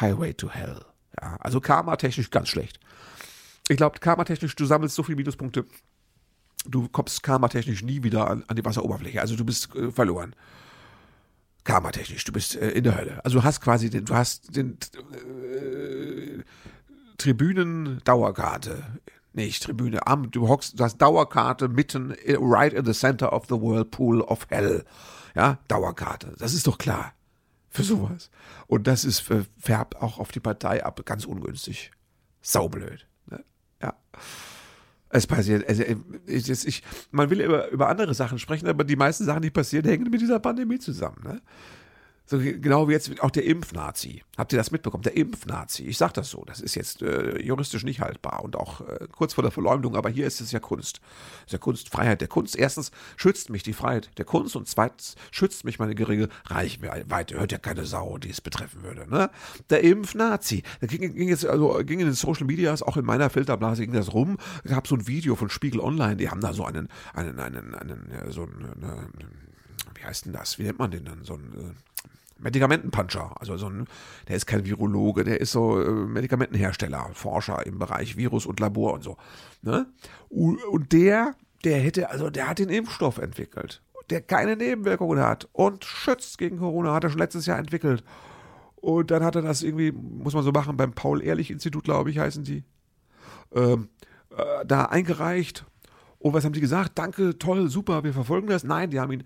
[0.00, 0.84] Highway to Hell.
[1.20, 2.78] Ja, also karma-technisch ganz schlecht.
[3.68, 5.66] Ich glaube, karma-technisch, du sammelst so viele Minuspunkte,
[6.66, 9.20] du kommst karma-technisch nie wieder an, an, die Wasseroberfläche.
[9.20, 10.34] Also du bist äh, verloren.
[11.64, 13.24] Karma-technisch, du bist äh, in der Hölle.
[13.24, 14.78] Also du hast quasi den, du hast den
[15.12, 16.42] äh,
[17.18, 18.82] Tribünen-Dauerkarte.
[19.34, 23.54] Nicht Tribüne, am, du hockst, du hast Dauerkarte mitten, right in the center of the
[23.54, 24.84] whirlpool of hell.
[25.34, 26.34] Ja, Dauerkarte.
[26.38, 27.12] Das ist doch klar
[27.70, 28.30] für sowas.
[28.66, 31.92] Und das ist äh, färbt auch auf die Partei ab, ganz ungünstig.
[32.40, 33.06] Saublöd.
[33.30, 33.44] Ne?
[33.82, 33.94] Ja.
[35.10, 38.96] Es passiert, also äh, ich, ich, man will über, über andere Sachen sprechen, aber die
[38.96, 41.22] meisten Sachen, die passieren, hängen mit dieser Pandemie zusammen.
[41.22, 41.42] Ne?
[42.30, 44.22] So genau wie jetzt auch der Impfnazi.
[44.36, 45.02] Habt ihr das mitbekommen?
[45.02, 45.84] Der Impfnazi.
[45.84, 46.44] Ich sage das so.
[46.44, 50.10] Das ist jetzt äh, juristisch nicht haltbar und auch äh, kurz vor der Verleumdung, aber
[50.10, 51.00] hier ist es ja Kunst.
[51.38, 52.54] Es ist ja Kunst, Freiheit der Kunst.
[52.54, 57.38] Erstens schützt mich die Freiheit der Kunst und zweitens schützt mich meine geringe Reichweite.
[57.38, 59.08] Hört ja keine Sau, die es betreffen würde.
[59.08, 59.30] Ne?
[59.70, 60.64] Der Impfnazi.
[60.82, 63.94] Da ging, ging jetzt, also ging in den Social Medias, auch in meiner Filterblase ging
[63.94, 64.36] das rum.
[64.64, 67.74] Ich habe so ein Video von Spiegel Online, die haben da so einen, einen, einen,
[67.74, 69.08] einen, so einen, eine,
[69.94, 70.58] wie heißt denn das?
[70.58, 71.24] Wie nennt man den dann?
[71.24, 71.87] So ein äh,
[72.38, 73.34] Medikamentenpuncher.
[73.40, 73.86] Also so ein,
[74.28, 78.94] der ist kein Virologe, der ist so äh, Medikamentenhersteller, Forscher im Bereich Virus und Labor
[78.94, 79.16] und so.
[79.62, 79.86] Ne?
[80.28, 85.84] Und der, der hätte, also der hat den Impfstoff entwickelt, der keine Nebenwirkungen hat und
[85.84, 88.04] schützt gegen Corona, hat er schon letztes Jahr entwickelt.
[88.76, 92.44] Und dann hat er das irgendwie, muss man so machen, beim Paul-Ehrlich-Institut, glaube ich, heißen
[92.44, 92.62] die,
[93.52, 93.88] ähm,
[94.30, 95.64] äh, da eingereicht.
[96.20, 96.92] Und was haben die gesagt?
[96.96, 98.64] Danke, toll, super, wir verfolgen das.
[98.64, 99.24] Nein, die haben ihn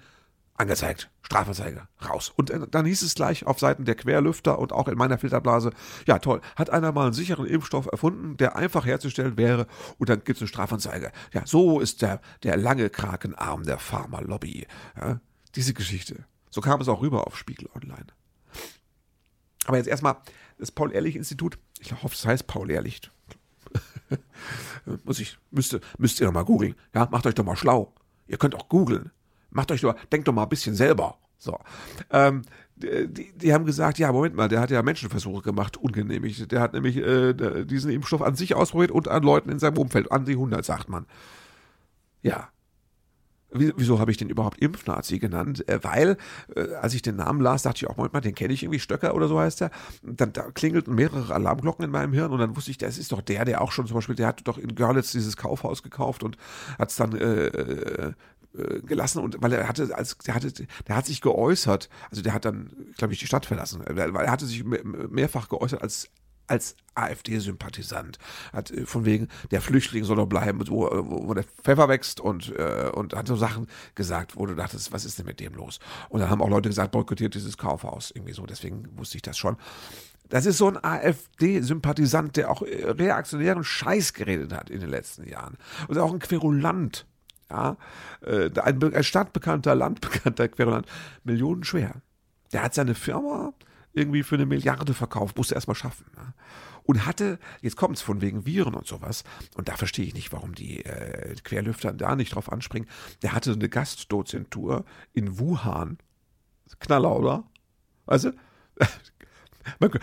[0.62, 1.10] angezeigt.
[1.22, 2.32] Strafanzeige, raus.
[2.34, 5.70] Und äh, dann hieß es gleich auf Seiten der Querlüfter und auch in meiner Filterblase,
[6.06, 9.66] ja toll, hat einer mal einen sicheren Impfstoff erfunden, der einfach herzustellen wäre
[9.98, 11.12] und dann gibt es eine Strafanzeige.
[11.32, 14.66] Ja, so ist der, der lange Krakenarm der Pharmalobby.
[14.96, 15.20] Ja,
[15.54, 16.24] diese Geschichte.
[16.50, 18.06] So kam es auch rüber auf Spiegel Online.
[19.64, 20.16] Aber jetzt erstmal
[20.58, 23.10] das Paul-Ehrlich-Institut, ich hoffe, es heißt Paul-Ehrlich.
[25.04, 26.74] Muss ich, müsste, müsst ihr doch mal googeln.
[26.94, 27.94] Ja, macht euch doch mal schlau.
[28.26, 29.10] Ihr könnt auch googeln.
[29.52, 31.18] Macht euch doch, denkt doch mal ein bisschen selber.
[31.38, 31.58] So.
[32.10, 32.42] Ähm,
[32.76, 36.50] die, die, haben gesagt, ja, Moment mal, der hat ja Menschenversuche gemacht, ungenehmigt.
[36.50, 40.10] Der hat nämlich äh, diesen Impfstoff an sich ausprobiert und an Leuten in seinem Umfeld,
[40.10, 41.06] an die 100, sagt man.
[42.22, 42.48] Ja.
[43.54, 45.68] Wieso habe ich den überhaupt Impfnazi genannt?
[45.68, 46.16] Äh, weil,
[46.56, 48.80] äh, als ich den Namen las, dachte ich auch, Moment mal, den kenne ich irgendwie,
[48.80, 49.70] Stöcker oder so heißt er.
[50.02, 53.20] Dann da klingelten mehrere Alarmglocken in meinem Hirn und dann wusste ich, das ist doch
[53.20, 56.38] der, der auch schon zum Beispiel, der hat doch in Görlitz dieses Kaufhaus gekauft und
[56.78, 58.12] hat es dann äh,
[58.56, 60.52] äh äh, gelassen und weil er hatte als der hatte
[60.86, 64.30] der hat sich geäußert also der hat dann glaube ich die Stadt verlassen weil er
[64.30, 66.10] hatte sich mehrfach geäußert als
[66.46, 68.18] als AfD-Sympathisant.
[68.52, 72.54] Hat äh, von wegen, der Flüchtling soll doch bleiben, wo, wo der Pfeffer wächst und,
[72.56, 75.78] äh, und hat so Sachen gesagt, wo du dachtest, was ist denn mit dem los?
[76.08, 78.10] Und dann haben auch Leute gesagt, boykottiert dieses Kaufhaus.
[78.10, 79.56] Irgendwie so, deswegen wusste ich das schon.
[80.28, 85.58] Das ist so ein AfD-Sympathisant, der auch reaktionären Scheiß geredet hat in den letzten Jahren.
[85.88, 87.06] Und auch ein Querulant.
[87.52, 87.76] Ja,
[88.22, 90.86] äh, ein, stadtbekannter, landbekannter Querulant,
[91.22, 92.00] millionenschwer.
[92.52, 93.52] Der hat seine Firma
[93.92, 96.06] irgendwie für eine Milliarde verkauft, musste erstmal schaffen.
[96.16, 96.32] Ne?
[96.84, 99.22] Und hatte, jetzt kommt es von wegen Viren und sowas,
[99.54, 102.88] und da verstehe ich nicht, warum die äh, Querlüfter da nicht drauf anspringen.
[103.20, 105.98] Der hatte eine Gastdozentur in Wuhan.
[106.80, 107.44] Knaller, oder?
[108.06, 108.30] Also,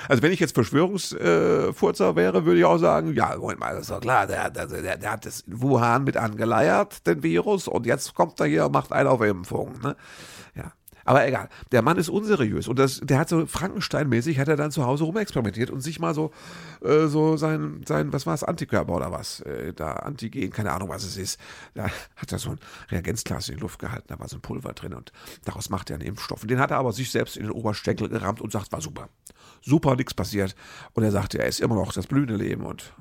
[0.08, 3.92] also wenn ich jetzt Verschwörungsfurzer wäre, würde ich auch sagen, ja, Moment mal, das ist
[3.92, 7.86] doch klar, der, der, der, der hat das in Wuhan mit angeleiert, den Virus, und
[7.86, 9.80] jetzt kommt er hier und macht einen auf Impfung.
[9.82, 9.96] Ne?
[11.10, 14.70] Aber egal, der Mann ist unseriös und das, der hat so Frankenstein-mäßig, hat er dann
[14.70, 16.30] zu Hause rumexperimentiert und sich mal so,
[16.84, 20.90] äh, so sein, sein, was war es, Antikörper oder was, äh, da Antigen, keine Ahnung,
[20.90, 21.40] was es ist.
[21.74, 22.60] Da hat er so ein
[22.92, 25.12] Reagenzglas in die Luft gehalten, da war so ein Pulver drin und
[25.46, 26.44] daraus macht er einen Impfstoff.
[26.44, 29.10] Und den hat er aber sich selbst in den Oberschenkel gerammt und sagt, war super.
[29.64, 30.56] Super, nichts passiert.
[30.94, 32.94] Und er sagte, er ist immer noch das blühende Leben und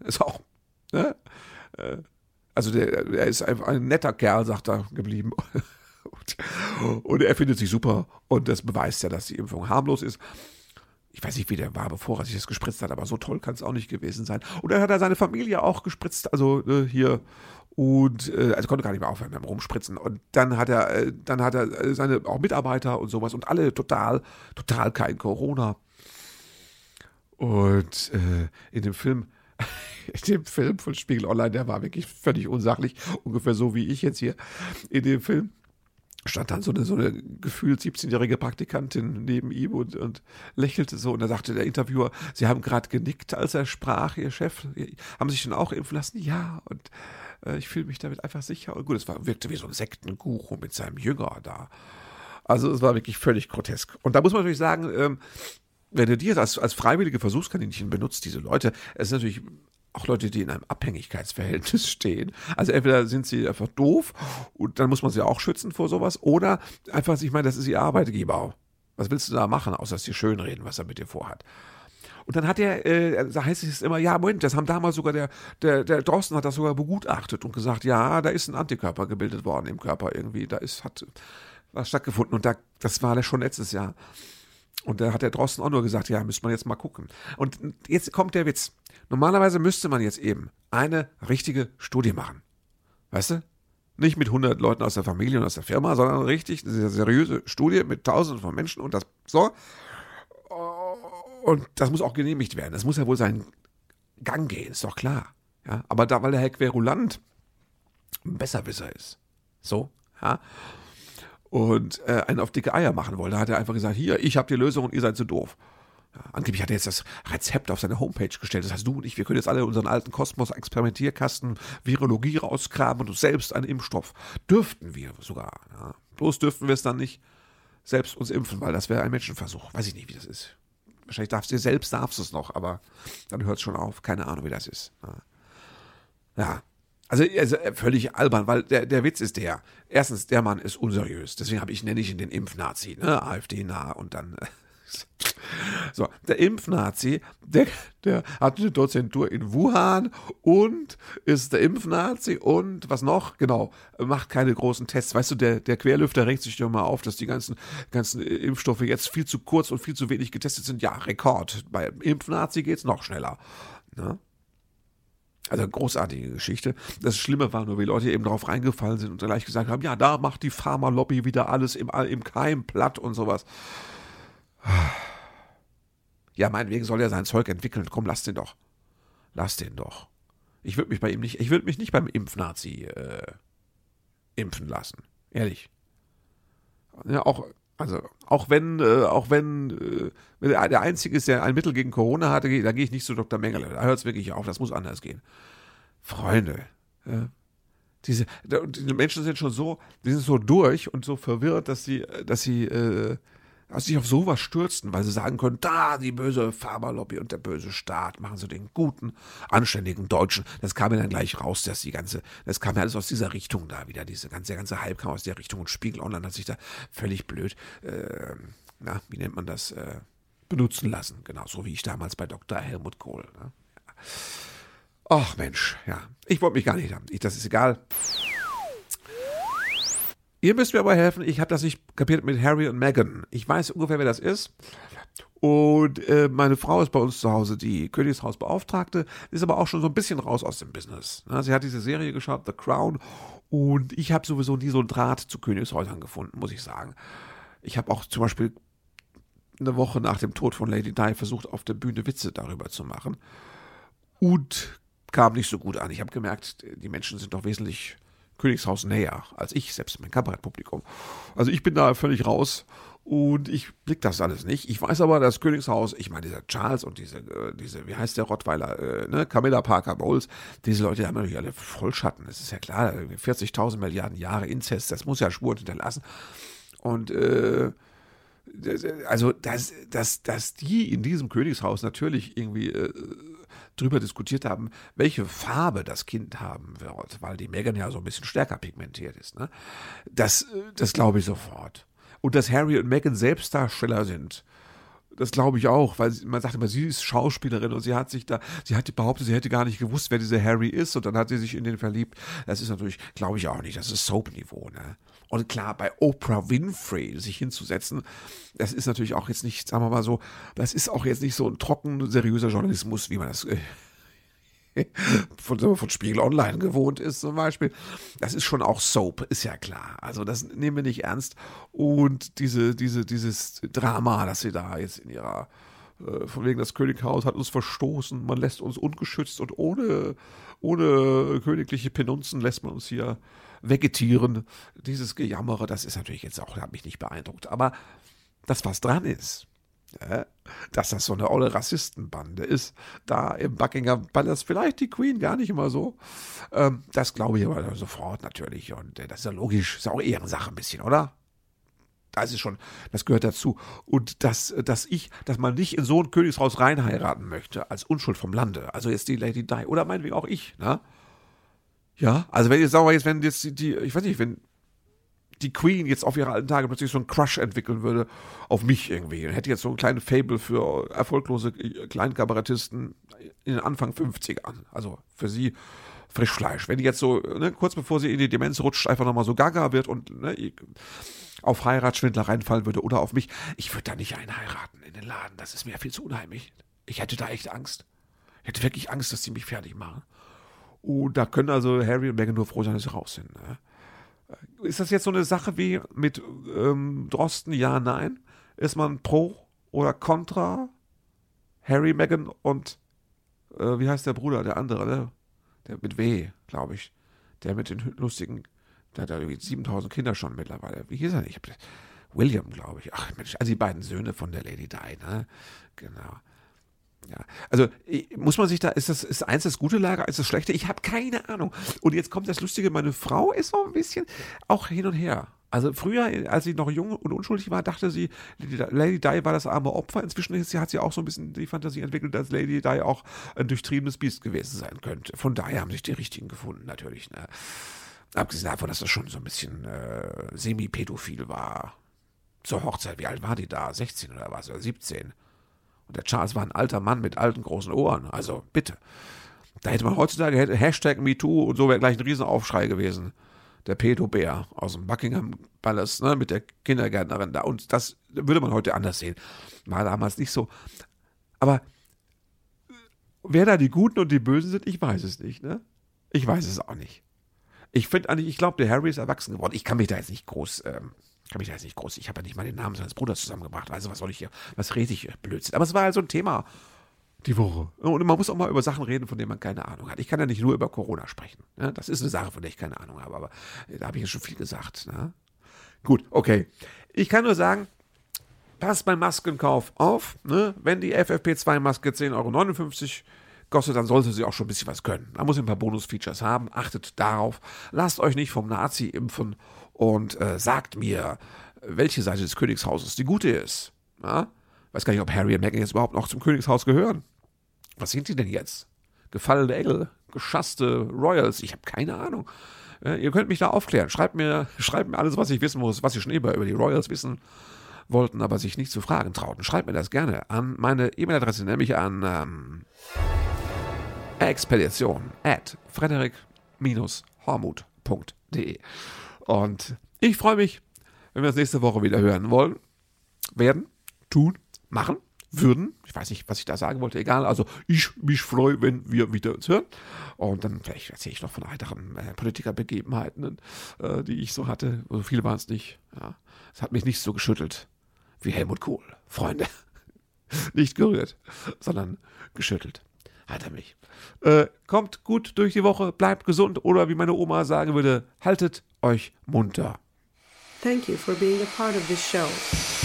[0.00, 0.42] Ist auch,
[0.92, 1.16] ne?
[1.78, 1.96] Äh,
[2.54, 5.30] also der, er ist einfach ein netter Kerl, sagt er, geblieben.
[6.80, 10.18] Und, und er findet sich super und das beweist ja, dass die Impfung harmlos ist
[11.14, 13.38] ich weiß nicht, wie der war, bevor er sich das gespritzt hat, aber so toll
[13.38, 14.40] kann es auch nicht gewesen sein.
[14.62, 17.20] Und dann hat er seine Familie auch gespritzt, also äh, hier
[17.76, 19.96] und äh, also konnte gar nicht mehr aufhören beim Rumspritzen.
[19.96, 23.46] Und dann hat er, äh, dann hat er äh, seine auch Mitarbeiter und sowas und
[23.46, 24.22] alle total,
[24.56, 25.76] total kein Corona.
[27.36, 29.28] Und äh, in dem Film,
[30.12, 34.02] in dem Film von Spiegel Online, der war wirklich völlig unsachlich, ungefähr so wie ich
[34.02, 34.34] jetzt hier.
[34.90, 35.50] In dem Film
[36.26, 40.22] stand dann so eine, so eine gefühlt 17-jährige Praktikantin neben ihm und, und
[40.56, 41.12] lächelte so.
[41.12, 44.66] Und da sagte der Interviewer, Sie haben gerade genickt, als er sprach, Ihr Chef.
[45.18, 46.18] Haben Sie sich denn auch impfen lassen?
[46.18, 46.62] Ja.
[46.64, 46.90] Und
[47.44, 48.76] äh, ich fühle mich damit einfach sicher.
[48.76, 51.68] Und gut, es war, wirkte wie so ein Sektenguru mit seinem Jünger da.
[52.44, 53.96] Also es war wirklich völlig grotesk.
[54.02, 55.18] Und da muss man natürlich sagen, ähm,
[55.90, 59.42] wenn du die als, als freiwillige Versuchskaninchen benutzt, diese Leute, es ist natürlich
[59.94, 62.32] auch Leute, die in einem Abhängigkeitsverhältnis stehen.
[62.56, 64.12] Also entweder sind sie einfach doof
[64.52, 66.58] und dann muss man sie auch schützen vor sowas oder
[66.92, 68.54] einfach, ich meine, das ist ihr Arbeitgeber.
[68.96, 71.44] Was willst du da machen, außer dass sie schönreden, was er mit dir vorhat?
[72.26, 75.12] Und dann hat er, äh, da heißt es immer, ja, Moment, das haben damals sogar
[75.12, 75.28] der,
[75.62, 79.44] der, der Drosten hat das sogar begutachtet und gesagt, ja, da ist ein Antikörper gebildet
[79.44, 81.04] worden im Körper irgendwie, da ist, hat
[81.72, 83.94] was stattgefunden und da, das war schon letztes Jahr.
[84.84, 87.08] Und da hat der Drosten auch nur gesagt, ja, müsste man jetzt mal gucken.
[87.36, 88.72] Und jetzt kommt der Witz.
[89.08, 92.42] Normalerweise müsste man jetzt eben eine richtige Studie machen.
[93.10, 93.42] Weißt du?
[93.96, 97.42] Nicht mit 100 Leuten aus der Familie und aus der Firma, sondern richtig eine seriöse
[97.46, 99.52] Studie mit tausenden von Menschen und das so.
[101.44, 102.72] Und das muss auch genehmigt werden.
[102.72, 103.44] Das muss ja wohl seinen
[104.22, 105.34] Gang gehen, ist doch klar.
[105.66, 107.20] Ja, aber da, weil der Herr Querulant
[108.24, 109.18] ein Besserwisser ist.
[109.60, 110.40] So, ja.
[111.54, 114.48] Und äh, einen auf dicke Eier machen wollte, hat er einfach gesagt, hier, ich habe
[114.48, 115.56] die Lösung und ihr seid zu doof.
[116.12, 118.64] Ja, angeblich hat er jetzt das Rezept auf seine Homepage gestellt.
[118.64, 123.10] Das heißt, du und ich, wir können jetzt alle unseren alten Kosmos-Experimentierkasten Virologie rausgraben und
[123.10, 124.14] uns selbst einen Impfstoff.
[124.50, 125.60] Dürften wir sogar.
[125.78, 125.94] Ja.
[126.16, 127.20] Bloß dürften wir es dann nicht
[127.84, 129.72] selbst uns impfen, weil das wäre ein Menschenversuch.
[129.74, 130.56] Weiß ich nicht, wie das ist.
[131.06, 132.80] Wahrscheinlich darfst du selbst darfst es noch, aber
[133.28, 134.02] dann hört es schon auf.
[134.02, 134.90] Keine Ahnung, wie das ist.
[135.04, 135.14] Ja.
[136.36, 136.62] ja.
[137.14, 139.62] Also, also, völlig albern, weil der, der Witz ist der.
[139.88, 141.36] Erstens, der Mann ist unseriös.
[141.36, 143.22] Deswegen habe ich nenne ich ihn den Impfnazi, ne?
[143.22, 144.34] AfD-nah und dann
[145.92, 147.68] so, der Impfnazi, der,
[148.02, 150.10] der hat eine Dozentur in Wuhan
[150.42, 153.36] und ist der Impfnazi und was noch?
[153.36, 155.14] Genau, macht keine großen Tests.
[155.14, 157.54] Weißt du, der, der Querlüfter regt sich doch mal auf, dass die ganzen,
[157.92, 160.82] ganzen Impfstoffe jetzt viel zu kurz und viel zu wenig getestet sind.
[160.82, 161.64] Ja, Rekord.
[161.70, 163.38] Bei Impfnazi geht es noch schneller.
[163.94, 164.18] Ne?
[165.50, 166.74] Also großartige Geschichte.
[167.02, 169.94] Das Schlimme war nur, wie Leute eben darauf reingefallen sind und gleich gesagt haben, ja,
[169.94, 173.44] da macht die Pharmalobby wieder alles im, im Keim platt und sowas.
[176.34, 177.86] Ja, meinetwegen soll er sein Zeug entwickeln.
[177.90, 178.56] Komm, lass den doch.
[179.34, 180.08] Lass den doch.
[180.62, 183.32] Ich würde mich bei ihm nicht, ich würde mich nicht beim Impfnazi äh,
[184.36, 185.02] impfen lassen.
[185.30, 185.68] Ehrlich.
[187.04, 190.10] Ja, auch, also, auch wenn, äh, auch wenn,
[190.40, 193.14] äh, der Einzige ist, der ein Mittel gegen Corona hatte, da gehe ich nicht zu
[193.14, 193.38] Dr.
[193.38, 193.68] Mengele.
[193.68, 194.46] Da hört es wirklich auf.
[194.46, 195.22] Das muss anders gehen.
[196.00, 196.60] Freunde,
[197.04, 197.28] ja,
[198.06, 202.04] diese, die Menschen sind schon so, die sind so durch und so verwirrt, dass sie,
[202.26, 203.16] dass sie, äh,
[203.68, 207.38] also sich auf sowas stürzten, weil sie sagen können, da die böse Pharmalobby und der
[207.38, 209.14] böse Staat machen sie den guten,
[209.48, 210.44] anständigen Deutschen.
[210.60, 213.32] Das kam ja dann gleich raus, dass die ganze, das kam ja alles aus dieser
[213.32, 216.26] Richtung da wieder, diese ganze, der ganze Hype kam aus der Richtung und Spiegel Online
[216.26, 216.56] hat sich da
[216.90, 218.34] völlig blöd, äh,
[218.80, 220.00] na, wie nennt man das, äh,
[220.48, 221.22] benutzen lassen.
[221.24, 222.58] Genau, so wie ich damals bei Dr.
[222.58, 223.26] Helmut Kohl.
[223.38, 223.52] Ne?
[225.08, 227.06] Ach Mensch, ja, ich wollte mich gar nicht haben.
[227.10, 227.78] Ich, das ist egal.
[230.44, 233.24] Ihr müsst mir aber helfen, ich habe das nicht kapiert mit Harry und Meghan.
[233.30, 234.52] Ich weiß ungefähr, wer das ist.
[235.40, 239.80] Und äh, meine Frau ist bei uns zu Hause die Königshausbeauftragte, ist aber auch schon
[239.80, 241.24] so ein bisschen raus aus dem Business.
[241.30, 242.98] Ja, sie hat diese Serie geschaut, The Crown,
[243.48, 246.94] und ich habe sowieso nie so einen Draht zu Königshäusern gefunden, muss ich sagen.
[247.62, 248.52] Ich habe auch zum Beispiel
[249.58, 252.84] eine Woche nach dem Tod von Lady Di versucht, auf der Bühne Witze darüber zu
[252.84, 253.16] machen.
[254.20, 254.78] Und
[255.10, 255.90] kam nicht so gut an.
[255.90, 257.96] Ich habe gemerkt, die Menschen sind doch wesentlich
[258.38, 260.82] Königshaus näher als ich, selbst mein Kabarettpublikum.
[261.34, 262.66] Also ich bin da völlig raus
[263.04, 264.70] und ich blick das alles nicht.
[264.70, 268.16] Ich weiß aber, das Königshaus, ich meine, dieser Charles und diese, äh, diese, wie heißt
[268.16, 270.28] der Rottweiler, äh, ne, Camilla Parker Bowles,
[270.64, 272.24] diese Leute haben natürlich alle Vollschatten.
[272.26, 276.02] Das ist ja klar, 40.000 Milliarden Jahre Inzest, das muss ja Spuren hinterlassen.
[276.80, 277.72] Und, äh,
[279.06, 282.92] also, dass, dass, dass die in diesem Königshaus natürlich irgendwie äh,
[283.76, 288.04] drüber diskutiert haben, welche Farbe das Kind haben wird, weil die Megan ja so ein
[288.04, 289.38] bisschen stärker pigmentiert ist.
[289.38, 289.48] Ne?
[290.10, 291.86] Das, das glaube ich sofort.
[292.20, 294.44] Und dass Harry und Megan Selbstdarsteller sind,
[295.16, 298.26] Das glaube ich auch, weil man sagt immer, sie ist Schauspielerin und sie hat sich
[298.26, 301.16] da, sie hat behauptet, sie hätte gar nicht gewusst, wer dieser Harry ist und dann
[301.16, 302.18] hat sie sich in den verliebt.
[302.46, 304.96] Das ist natürlich, glaube ich auch nicht, das ist Soap-Niveau, ne?
[305.28, 308.02] Und klar, bei Oprah Winfrey sich hinzusetzen,
[308.54, 310.20] das ist natürlich auch jetzt nicht, sagen wir mal so,
[310.54, 313.56] das ist auch jetzt nicht so ein trocken, seriöser Journalismus, wie man das äh,
[315.40, 317.72] von, von Spiegel Online gewohnt ist zum Beispiel.
[318.20, 319.96] Das ist schon auch Soap, ist ja klar.
[320.00, 321.36] Also das nehmen wir nicht ernst.
[321.72, 325.48] Und diese, diese, dieses Drama, das sie da jetzt in ihrer
[326.00, 330.16] äh, von wegen das Könighaus hat uns verstoßen, man lässt uns ungeschützt und ohne,
[330.60, 333.18] ohne königliche Penunzen lässt man uns hier
[333.68, 334.46] vegetieren.
[334.74, 337.48] Dieses Gejammere, das ist natürlich jetzt auch, hat mich nicht beeindruckt.
[337.48, 337.72] Aber
[338.46, 339.46] das, was dran ist,
[340.72, 342.74] dass das so eine olle Rassistenbande ist,
[343.06, 345.96] da im Buckingham Palace, vielleicht die Queen gar nicht immer so.
[346.52, 348.72] Ähm, das glaube ich aber sofort natürlich.
[348.72, 351.12] Und äh, das ist ja logisch, ist auch Ehrensache ein bisschen, oder?
[352.12, 352.58] Das ist schon,
[352.92, 353.58] das gehört dazu.
[353.86, 358.16] Und dass, dass ich, dass man nicht in so ein Königshaus reinheiraten möchte, als Unschuld
[358.16, 358.72] vom Lande.
[358.72, 360.80] Also jetzt die Lady Di, oder meinetwegen auch ich, ne?
[361.96, 364.40] Ja, also wenn jetzt, sagen wir jetzt, wenn jetzt die, die ich weiß nicht, wenn
[365.42, 368.06] die Queen jetzt auf ihre alten Tage plötzlich so einen Crush entwickeln würde
[368.48, 369.26] auf mich irgendwie.
[369.26, 372.94] Und hätte jetzt so ein kleines Fable für erfolglose Kleinkabarettisten
[373.44, 374.64] in den Anfang 50ern.
[374.70, 375.54] Also für sie
[376.08, 376.68] Frischfleisch.
[376.68, 379.34] Wenn die jetzt so, ne, kurz bevor sie in die Demenz rutscht, einfach nochmal so
[379.34, 380.52] gaga wird und ne,
[381.42, 385.36] auf Heiratsschwindler reinfallen würde oder auf mich, ich würde da nicht einheiraten in den Laden.
[385.36, 386.52] Das ist mir viel zu unheimlich.
[386.86, 387.84] Ich hätte da echt Angst.
[388.42, 390.02] Ich hätte wirklich Angst, dass die mich fertig machen.
[390.84, 393.34] Und da können also Harry und Meghan nur froh sein, dass sie raus sind.
[393.34, 393.58] Ne?
[394.62, 396.20] Ist das jetzt so eine Sache wie mit
[396.54, 398.20] ähm, Drosten, ja, nein?
[398.56, 399.34] Ist man pro
[399.70, 400.68] oder contra
[401.62, 402.78] Harry, Meghan und
[403.58, 405.10] äh, wie heißt der Bruder, der andere, ne?
[405.66, 406.92] Der mit W, glaube ich.
[407.42, 408.42] Der mit den lustigen,
[408.94, 410.84] der hat ja irgendwie 7000 Kinder schon mittlerweile.
[410.88, 411.40] Wie hieß er nicht?
[412.12, 412.92] William, glaube ich.
[412.92, 415.26] Ach Mensch, also die beiden Söhne von der Lady Di, ne?
[415.76, 416.20] Genau.
[417.08, 417.68] Ja, also
[418.16, 420.52] muss man sich da, ist das ist eins das gute Lager, ist das schlechte?
[420.52, 421.52] Ich habe keine Ahnung.
[421.80, 424.06] Und jetzt kommt das Lustige, meine Frau ist so ein bisschen
[424.48, 425.28] auch hin und her.
[425.54, 428.08] Also früher, als sie noch jung und unschuldig war, dachte sie,
[428.40, 430.02] Lady Di war das arme Opfer.
[430.02, 433.04] Inzwischen hat sie auch so ein bisschen die Fantasie entwickelt, dass Lady Di auch
[433.36, 435.16] ein durchtriebenes Biest gewesen sein könnte.
[435.16, 437.08] Von daher haben sich die richtigen gefunden, natürlich.
[437.12, 437.28] Ne?
[438.14, 441.76] Abgesehen davon, dass das schon so ein bisschen äh, semi-pädophil war.
[442.42, 443.72] Zur Hochzeit, wie alt war die da?
[443.72, 444.50] 16 oder was?
[444.50, 445.12] Oder 17?
[445.86, 448.06] Und der Charles war ein alter Mann mit alten großen Ohren.
[448.10, 448.78] Also bitte.
[449.62, 453.12] Da hätte man heutzutage Hashtag MeToo und so wäre gleich ein Riesenaufschrei gewesen.
[453.66, 457.42] Der Pedo-Bär aus dem Buckingham Palace ne, mit der Kindergärtnerin da.
[457.42, 459.14] Und das würde man heute anders sehen.
[459.66, 460.48] War damals nicht so.
[461.40, 461.62] Aber
[463.22, 465.42] wer da die Guten und die Bösen sind, ich weiß es nicht.
[465.42, 465.62] Ne?
[466.10, 467.02] Ich weiß es auch nicht.
[467.72, 469.54] Ich finde eigentlich, ich glaube, der Harry ist erwachsen geworden.
[469.54, 470.92] Ich kann mich da jetzt nicht groß ähm,
[471.30, 473.20] kann mich da jetzt nicht groß, ich habe ja nicht mal den Namen seines Bruders
[473.20, 473.70] zusammengebracht.
[473.70, 475.14] Also, was soll ich hier, was rede ich hier?
[475.22, 475.54] Blödsinn.
[475.54, 476.44] Aber es war halt so ein Thema
[477.26, 477.68] die Woche.
[477.78, 479.98] Und man muss auch mal über Sachen reden, von denen man keine Ahnung hat.
[479.98, 481.42] Ich kann ja nicht nur über Corona sprechen.
[481.56, 481.72] Ne?
[481.72, 483.30] Das ist eine Sache, von der ich keine Ahnung habe, aber
[483.68, 484.86] da habe ich ja schon viel gesagt.
[484.86, 485.12] Ne?
[485.82, 486.46] Gut, okay.
[486.92, 487.66] Ich kann nur sagen,
[488.60, 490.16] passt beim Maskenkauf auf.
[490.24, 490.54] Ne?
[490.62, 492.90] Wenn die FFP2-Maske 10,59 Euro
[493.50, 495.10] kostet, dann sollte sie auch schon ein bisschen was können.
[495.14, 496.48] Da muss sie ein paar Bonus-Features haben.
[496.52, 497.40] Achtet darauf.
[497.72, 499.36] Lasst euch nicht vom Nazi impfen
[499.74, 501.18] und äh, sagt mir,
[501.60, 503.72] welche Seite des Königshauses die gute ist.
[504.02, 504.28] Ja?
[504.72, 507.04] Weiß gar nicht, ob Harry und Meghan jetzt überhaupt noch zum Königshaus gehören.
[507.76, 508.66] Was sind die denn jetzt?
[509.10, 511.42] Gefallene Engel, geschasste Royals?
[511.42, 512.28] Ich habe keine Ahnung.
[512.84, 513.90] Äh, ihr könnt mich da aufklären.
[513.90, 516.52] Schreibt mir, schreibt mir alles, was ich wissen muss, was ihr schon immer über die
[516.52, 517.20] Royals wissen
[517.88, 519.44] wollten, aber sich nicht zu fragen trauten.
[519.44, 522.62] Schreibt mir das gerne an meine E-Mail-Adresse, nämlich an ähm,
[524.20, 528.58] expedition at frederik-hormuth.de.
[529.26, 530.60] Und ich freue mich,
[531.12, 532.56] wenn wir uns nächste Woche wieder hören wollen,
[533.34, 533.66] werden,
[534.10, 534.98] tun, machen,
[535.40, 535.74] würden.
[535.86, 537.26] Ich weiß nicht, was ich da sagen wollte, egal.
[537.26, 539.64] Also ich mich freue, wenn wir wieder uns hören.
[540.16, 543.38] Und dann vielleicht erzähle ich noch von weiteren äh, Politikerbegebenheiten,
[543.80, 544.84] äh, die ich so hatte.
[544.88, 545.78] So viele waren es nicht.
[545.98, 546.16] Ja.
[546.54, 547.68] Es hat mich nicht so geschüttelt
[548.20, 548.84] wie Helmut Kohl.
[549.06, 549.46] Freunde.
[550.52, 551.16] nicht gerührt,
[551.60, 551.98] sondern
[552.34, 552.82] geschüttelt
[553.26, 553.76] hat er mich.
[554.20, 558.62] Äh, kommt gut durch die Woche, bleibt gesund oder wie meine Oma sagen würde, haltet
[558.84, 559.74] euch munter.
[560.60, 562.83] Thank you for being a part of this show.